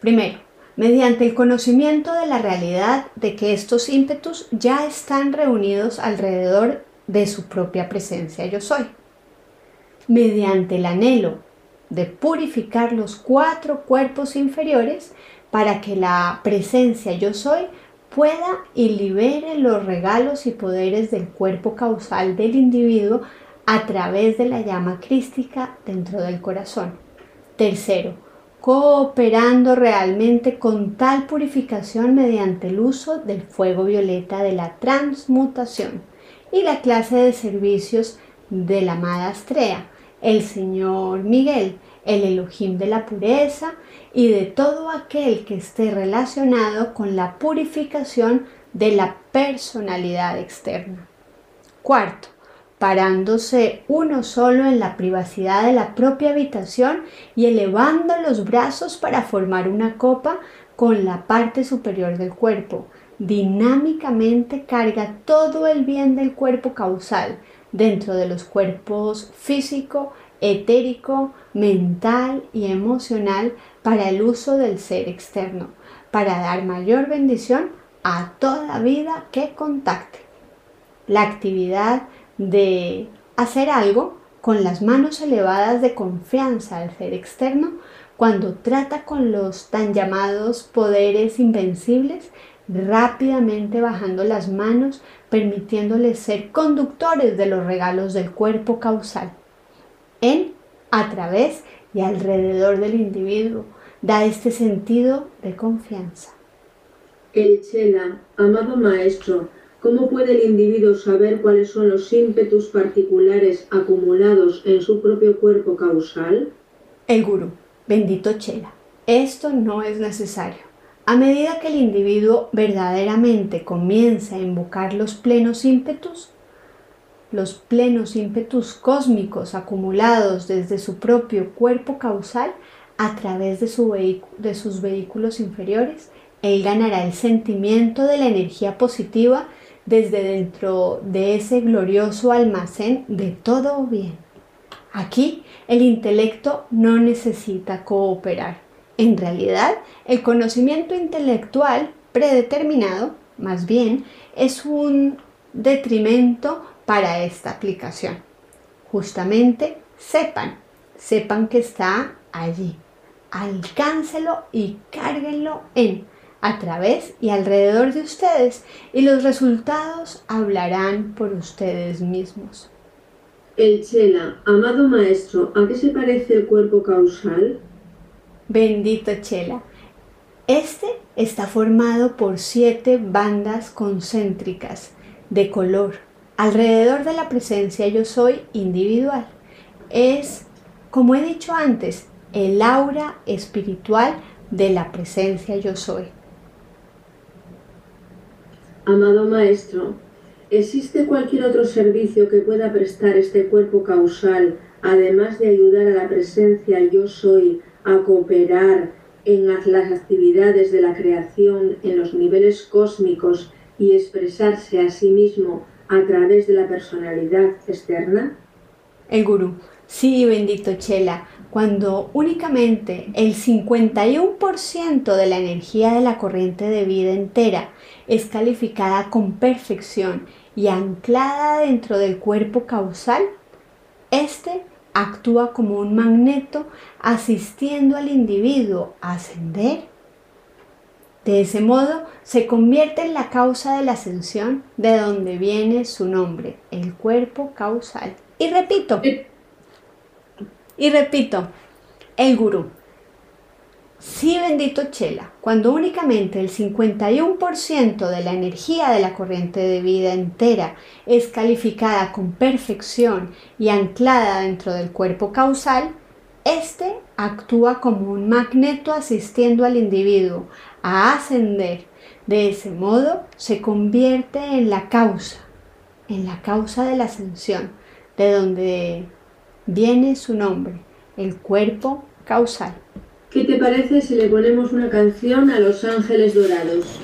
Primero, 0.00 0.38
mediante 0.74 1.24
el 1.24 1.34
conocimiento 1.34 2.12
de 2.12 2.26
la 2.26 2.42
realidad 2.42 3.06
de 3.14 3.36
que 3.36 3.52
estos 3.52 3.88
ímpetus 3.88 4.48
ya 4.50 4.84
están 4.84 5.32
reunidos 5.32 6.00
alrededor 6.00 6.82
de 7.06 7.28
su 7.28 7.44
propia 7.44 7.88
presencia 7.88 8.46
yo 8.46 8.60
soy. 8.60 8.86
Mediante 10.08 10.74
el 10.76 10.86
anhelo 10.86 11.51
de 11.92 12.06
purificar 12.06 12.94
los 12.94 13.16
cuatro 13.16 13.82
cuerpos 13.82 14.34
inferiores 14.34 15.12
para 15.50 15.82
que 15.82 15.94
la 15.94 16.40
presencia 16.42 17.12
yo 17.12 17.34
soy 17.34 17.66
pueda 18.14 18.64
y 18.74 18.88
libere 18.90 19.58
los 19.58 19.84
regalos 19.84 20.46
y 20.46 20.52
poderes 20.52 21.10
del 21.10 21.28
cuerpo 21.28 21.74
causal 21.74 22.34
del 22.34 22.56
individuo 22.56 23.20
a 23.66 23.84
través 23.84 24.38
de 24.38 24.46
la 24.46 24.62
llama 24.62 25.00
crística 25.06 25.76
dentro 25.84 26.22
del 26.22 26.40
corazón. 26.40 26.94
Tercero, 27.56 28.14
cooperando 28.62 29.74
realmente 29.74 30.58
con 30.58 30.94
tal 30.94 31.26
purificación 31.26 32.14
mediante 32.14 32.68
el 32.68 32.80
uso 32.80 33.18
del 33.18 33.42
fuego 33.42 33.84
violeta 33.84 34.42
de 34.42 34.52
la 34.52 34.76
transmutación 34.76 36.00
y 36.50 36.62
la 36.62 36.80
clase 36.80 37.16
de 37.16 37.32
servicios 37.34 38.18
de 38.48 38.80
la 38.80 38.92
amada 38.92 39.28
Astrea, 39.28 39.88
el 40.22 40.42
Señor 40.42 41.24
Miguel, 41.24 41.76
el 42.04 42.24
Elohim 42.24 42.78
de 42.78 42.86
la 42.86 43.06
pureza 43.06 43.74
y 44.12 44.28
de 44.28 44.46
todo 44.46 44.90
aquel 44.90 45.44
que 45.44 45.56
esté 45.56 45.90
relacionado 45.90 46.94
con 46.94 47.16
la 47.16 47.38
purificación 47.38 48.46
de 48.72 48.92
la 48.92 49.16
personalidad 49.32 50.38
externa. 50.38 51.06
Cuarto, 51.82 52.28
parándose 52.78 53.84
uno 53.86 54.24
solo 54.24 54.64
en 54.64 54.80
la 54.80 54.96
privacidad 54.96 55.64
de 55.64 55.72
la 55.72 55.94
propia 55.94 56.30
habitación 56.30 57.02
y 57.36 57.46
elevando 57.46 58.14
los 58.18 58.44
brazos 58.44 58.96
para 58.96 59.22
formar 59.22 59.68
una 59.68 59.98
copa 59.98 60.40
con 60.74 61.04
la 61.04 61.26
parte 61.26 61.62
superior 61.62 62.18
del 62.18 62.34
cuerpo. 62.34 62.88
Dinámicamente 63.18 64.64
carga 64.64 65.18
todo 65.24 65.68
el 65.68 65.84
bien 65.84 66.16
del 66.16 66.34
cuerpo 66.34 66.74
causal 66.74 67.38
dentro 67.70 68.14
de 68.14 68.26
los 68.26 68.42
cuerpos 68.42 69.30
físico, 69.36 70.12
etérico, 70.40 71.32
mental 71.54 72.44
y 72.52 72.70
emocional 72.70 73.54
para 73.82 74.08
el 74.08 74.22
uso 74.22 74.56
del 74.56 74.78
ser 74.78 75.08
externo, 75.08 75.68
para 76.10 76.38
dar 76.38 76.64
mayor 76.64 77.08
bendición 77.08 77.70
a 78.02 78.32
toda 78.38 78.80
vida 78.80 79.26
que 79.30 79.54
contacte. 79.54 80.20
La 81.06 81.22
actividad 81.22 82.04
de 82.38 83.08
hacer 83.36 83.70
algo 83.70 84.18
con 84.40 84.64
las 84.64 84.82
manos 84.82 85.20
elevadas 85.20 85.82
de 85.82 85.94
confianza 85.94 86.78
al 86.78 86.96
ser 86.96 87.14
externo 87.14 87.72
cuando 88.16 88.54
trata 88.54 89.04
con 89.04 89.32
los 89.32 89.70
tan 89.70 89.94
llamados 89.94 90.62
poderes 90.62 91.38
invencibles, 91.38 92.30
rápidamente 92.68 93.80
bajando 93.80 94.24
las 94.24 94.48
manos, 94.48 95.02
permitiéndoles 95.28 96.18
ser 96.18 96.50
conductores 96.50 97.36
de 97.36 97.46
los 97.46 97.66
regalos 97.66 98.12
del 98.12 98.30
cuerpo 98.30 98.78
causal 98.78 99.32
en, 100.22 100.54
a 100.92 101.10
través 101.10 101.64
y 101.92 102.00
alrededor 102.00 102.78
del 102.78 102.94
individuo. 102.94 103.64
Da 104.02 104.24
este 104.24 104.50
sentido 104.50 105.28
de 105.42 105.56
confianza. 105.56 106.32
El 107.32 107.62
Chela, 107.62 108.20
amado 108.36 108.76
maestro, 108.76 109.48
¿cómo 109.80 110.10
puede 110.10 110.32
el 110.32 110.50
individuo 110.50 110.94
saber 110.94 111.40
cuáles 111.40 111.70
son 111.70 111.88
los 111.88 112.12
ímpetus 112.12 112.66
particulares 112.66 113.66
acumulados 113.70 114.62
en 114.66 114.82
su 114.82 115.00
propio 115.00 115.40
cuerpo 115.40 115.76
causal? 115.76 116.50
El 117.06 117.24
gurú, 117.24 117.50
bendito 117.86 118.34
Chela, 118.34 118.74
esto 119.06 119.50
no 119.50 119.82
es 119.82 119.98
necesario. 119.98 120.60
A 121.06 121.16
medida 121.16 121.58
que 121.60 121.68
el 121.68 121.76
individuo 121.76 122.50
verdaderamente 122.52 123.64
comienza 123.64 124.36
a 124.36 124.40
invocar 124.40 124.92
los 124.92 125.14
plenos 125.14 125.64
ímpetus, 125.64 126.31
los 127.32 127.54
plenos 127.54 128.16
ímpetus 128.16 128.74
cósmicos 128.74 129.54
acumulados 129.54 130.46
desde 130.48 130.78
su 130.78 130.98
propio 130.98 131.50
cuerpo 131.54 131.98
causal 131.98 132.52
a 132.98 133.16
través 133.16 133.60
de, 133.60 134.20
de, 134.38 134.54
sus 134.54 134.80
vehículos 134.80 135.40
inferiores, 135.40 136.10
él 136.42 136.62
ganará 136.62 137.04
el 137.04 137.12
sentimiento 137.12 138.04
de 138.06 138.18
la 138.18 138.26
energía 138.26 138.78
positiva 138.78 139.48
desde 139.86 140.22
dentro 140.22 141.00
de 141.04 141.36
ese 141.36 141.60
glorioso 141.60 142.32
almacén 142.32 143.04
de 143.08 143.30
todo 143.30 143.84
bien. 143.86 144.16
Aquí 144.92 145.42
el 145.68 145.82
intelecto 145.82 146.66
no 146.70 146.98
necesita 146.98 147.84
cooperar. 147.84 148.58
En 148.98 149.16
realidad, 149.16 149.72
el 150.04 150.22
conocimiento 150.22 150.94
intelectual 150.94 151.90
predeterminado, 152.12 153.14
más 153.38 153.66
bien, 153.66 154.04
es 154.36 154.66
un 154.66 155.16
detrimento 155.54 156.62
para 156.92 157.24
esta 157.24 157.52
aplicación. 157.52 158.18
Justamente 158.90 159.78
sepan, 159.96 160.58
sepan 160.98 161.48
que 161.48 161.60
está 161.60 162.18
allí. 162.32 162.76
Alcáncelo 163.30 164.40
y 164.52 164.76
cárguenlo 164.90 165.62
en, 165.74 166.04
a 166.42 166.58
través 166.58 167.14
y 167.18 167.30
alrededor 167.30 167.94
de 167.94 168.02
ustedes 168.02 168.66
y 168.92 169.00
los 169.00 169.22
resultados 169.22 170.22
hablarán 170.28 171.14
por 171.14 171.32
ustedes 171.32 172.02
mismos. 172.02 172.70
El 173.56 173.82
Chela, 173.82 174.42
amado 174.44 174.86
maestro, 174.86 175.50
¿a 175.56 175.66
qué 175.66 175.74
se 175.74 175.88
parece 175.92 176.34
el 176.34 176.46
cuerpo 176.46 176.82
causal? 176.82 177.58
Bendito 178.48 179.12
Chela. 179.22 179.62
Este 180.46 180.88
está 181.16 181.46
formado 181.46 182.18
por 182.18 182.38
siete 182.38 183.00
bandas 183.02 183.70
concéntricas 183.70 184.90
de 185.30 185.50
color 185.50 186.11
alrededor 186.42 187.04
de 187.04 187.12
la 187.12 187.28
presencia 187.28 187.86
yo 187.86 188.04
soy 188.04 188.40
individual. 188.52 189.28
Es, 189.90 190.44
como 190.90 191.14
he 191.14 191.22
dicho 191.22 191.54
antes, 191.54 192.08
el 192.32 192.60
aura 192.62 193.20
espiritual 193.26 194.14
de 194.50 194.70
la 194.70 194.90
presencia 194.90 195.56
yo 195.58 195.76
soy. 195.76 196.06
Amado 198.86 199.24
Maestro, 199.26 199.94
¿existe 200.50 201.06
cualquier 201.06 201.44
otro 201.44 201.64
servicio 201.64 202.28
que 202.28 202.40
pueda 202.40 202.72
prestar 202.72 203.16
este 203.16 203.46
cuerpo 203.46 203.84
causal, 203.84 204.58
además 204.82 205.38
de 205.38 205.46
ayudar 205.46 205.86
a 205.86 206.02
la 206.02 206.08
presencia 206.08 206.80
yo 206.90 207.06
soy 207.06 207.60
a 207.84 207.98
cooperar 207.98 208.90
en 209.24 209.46
las 209.46 209.92
actividades 209.92 210.72
de 210.72 210.82
la 210.82 210.96
creación 210.96 211.76
en 211.84 212.00
los 212.00 212.14
niveles 212.14 212.64
cósmicos 212.64 213.52
y 213.78 213.94
expresarse 213.94 214.80
a 214.80 214.90
sí 214.90 215.10
mismo 215.10 215.70
a 215.92 216.06
través 216.06 216.46
de 216.46 216.54
la 216.54 216.66
personalidad 216.66 217.50
externa? 217.68 218.38
El 219.10 219.24
gurú. 219.24 219.56
Sí, 219.86 220.24
bendito 220.24 220.72
Chela, 220.74 221.26
cuando 221.50 222.10
únicamente 222.14 223.10
el 223.14 223.34
51% 223.34 225.14
de 225.14 225.26
la 225.26 225.36
energía 225.38 225.92
de 225.92 226.00
la 226.00 226.16
corriente 226.16 226.64
de 226.64 226.84
vida 226.84 227.12
entera 227.12 227.68
es 228.08 228.24
calificada 228.24 229.10
con 229.10 229.32
perfección 229.32 230.26
y 230.56 230.68
anclada 230.68 231.60
dentro 231.60 231.98
del 231.98 232.18
cuerpo 232.18 232.64
causal, 232.64 233.22
este 234.10 234.62
actúa 234.94 235.52
como 235.52 235.78
un 235.78 235.94
magneto 235.94 236.68
asistiendo 237.00 237.98
al 237.98 238.08
individuo 238.08 238.94
a 239.02 239.12
ascender 239.12 239.91
De 241.24 241.40
ese 241.40 241.60
modo, 241.60 242.02
se 242.24 242.46
convierte 242.46 243.02
en 243.02 243.14
la 243.14 243.30
causa 243.30 243.76
de 243.78 243.84
la 243.84 243.92
ascensión 243.92 244.64
de 244.76 244.98
donde 244.98 245.38
viene 245.38 245.84
su 245.84 246.06
nombre, 246.06 246.56
el 246.72 246.94
cuerpo 246.94 247.52
causal. 247.54 248.16
Y 248.38 248.50
repito, 248.50 249.00
y 250.76 250.90
repito, 250.90 251.48
el 252.16 252.36
gurú. 252.36 252.70
Sí, 254.00 254.36
bendito 254.36 254.90
Chela, 254.90 255.30
cuando 255.40 255.72
únicamente 255.72 256.40
el 256.40 256.50
51% 256.50 258.08
de 258.08 258.24
la 258.24 258.32
energía 258.32 258.90
de 258.90 258.98
la 258.98 259.14
corriente 259.14 259.60
de 259.60 259.80
vida 259.80 260.12
entera 260.12 260.74
es 261.06 261.28
calificada 261.28 262.10
con 262.10 262.32
perfección 262.32 263.30
y 263.60 263.68
anclada 263.68 264.40
dentro 264.40 264.72
del 264.72 264.90
cuerpo 264.90 265.32
causal, 265.32 265.94
este 266.44 266.96
actúa 267.16 267.80
como 267.80 268.10
un 268.10 268.28
magneto 268.28 268.92
asistiendo 268.92 269.64
al 269.64 269.76
individuo 269.76 270.48
a 270.82 271.14
ascender. 271.14 271.84
De 272.26 272.50
ese 272.50 272.70
modo 272.70 273.24
se 273.36 273.60
convierte 273.60 274.38
en 274.38 274.70
la 274.70 274.88
causa, 274.88 275.38
en 276.08 276.26
la 276.26 276.40
causa 276.42 276.84
de 276.84 276.96
la 276.96 277.04
ascensión, 277.04 277.70
de 278.16 278.32
donde 278.32 279.04
viene 279.66 280.16
su 280.16 280.34
nombre, 280.34 280.80
el 281.16 281.36
cuerpo 281.36 282.04
causal. 282.24 282.74
¿Qué 283.30 283.44
te 283.44 283.56
parece 283.56 284.00
si 284.00 284.14
le 284.14 284.28
ponemos 284.28 284.72
una 284.72 284.90
canción 284.90 285.50
a 285.50 285.58
los 285.58 285.84
ángeles 285.84 286.34
dorados? 286.34 287.00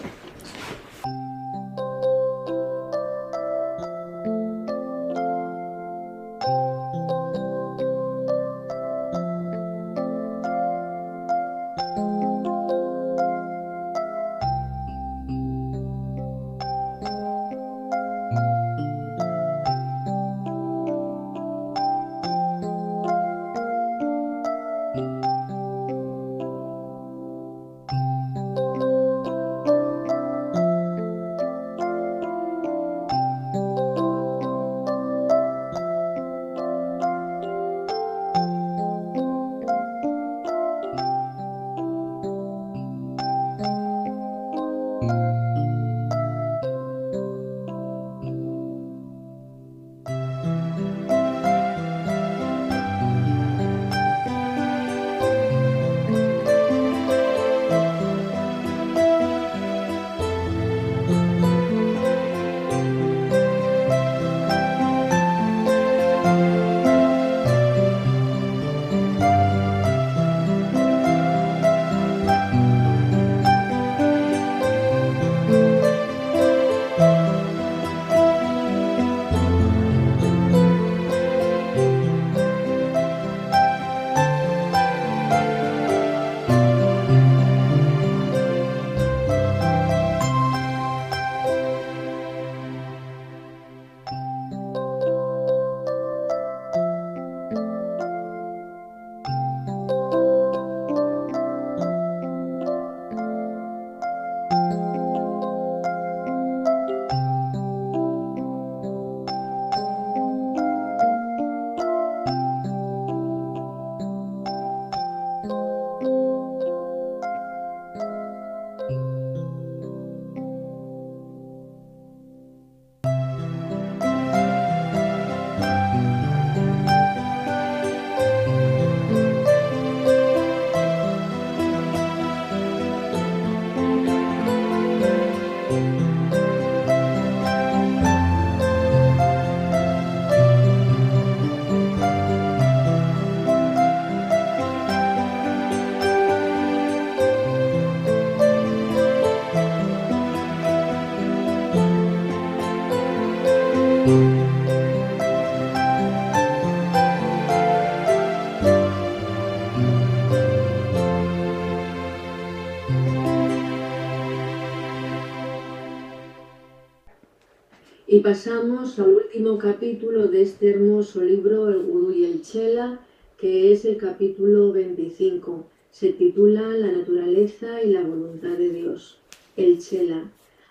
Pasamos 168.29 168.99
al 168.99 169.09
último 169.15 169.57
capítulo 169.57 170.29
de 170.29 170.43
este 170.43 170.69
hermoso 170.69 171.23
libro, 171.23 171.71
El 171.71 171.83
Gurú 171.85 172.13
y 172.13 172.27
el 172.27 172.43
Chela, 172.43 173.01
que 173.39 173.73
es 173.73 173.87
el 173.87 173.97
capítulo 173.97 174.71
25. 174.71 175.65
Se 175.91 176.13
titula 176.13 176.61
La 176.77 176.93
naturaleza 176.93 177.83
y 177.83 177.89
la 177.89 178.03
voluntad 178.03 178.51
de 178.51 178.69
Dios. 178.69 179.19
El 179.57 179.79
Chela. 179.79 180.25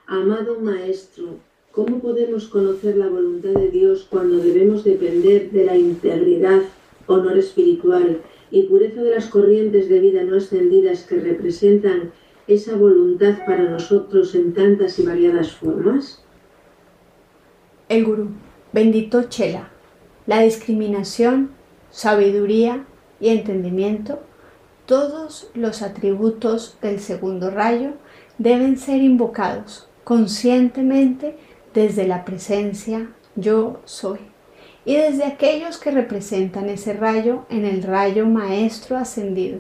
Amado 0.05 0.59
Maestro, 0.59 1.39
¿cómo 1.71 1.99
podemos 1.99 2.47
conocer 2.47 2.95
la 2.95 3.07
voluntad 3.07 3.59
de 3.59 3.71
Dios 3.71 4.05
cuando 4.07 4.37
debemos 4.37 4.83
depender 4.83 5.49
de 5.49 5.65
la 5.65 5.75
integridad, 5.75 6.61
honor 7.07 7.39
espiritual 7.39 8.21
y 8.51 8.67
pureza 8.67 9.01
de 9.01 9.15
las 9.15 9.25
corrientes 9.29 9.89
de 9.89 9.99
vida 9.99 10.23
no 10.23 10.37
ascendidas 10.37 11.07
que 11.07 11.15
representan 11.15 12.11
esa 12.47 12.77
voluntad 12.77 13.39
para 13.47 13.67
nosotros 13.67 14.35
en 14.35 14.53
tantas 14.53 14.99
y 14.99 15.03
variadas 15.07 15.53
formas? 15.53 16.21
El 17.89 18.03
gurú, 18.03 18.31
bendito 18.73 19.23
Chela, 19.23 19.69
la 20.25 20.41
discriminación, 20.41 21.51
sabiduría 21.89 22.85
y 23.21 23.29
entendimiento, 23.29 24.19
todos 24.85 25.49
los 25.53 25.81
atributos 25.81 26.77
del 26.81 26.99
segundo 26.99 27.49
rayo 27.49 27.91
deben 28.37 28.77
ser 28.77 29.01
invocados 29.01 29.87
conscientemente 30.03 31.37
desde 31.73 32.07
la 32.07 32.25
presencia 32.25 33.09
yo 33.35 33.81
soy 33.85 34.19
y 34.85 34.95
desde 34.95 35.25
aquellos 35.25 35.77
que 35.77 35.91
representan 35.91 36.69
ese 36.69 36.93
rayo 36.93 37.45
en 37.49 37.65
el 37.65 37.83
rayo 37.83 38.25
maestro 38.25 38.97
ascendido. 38.97 39.59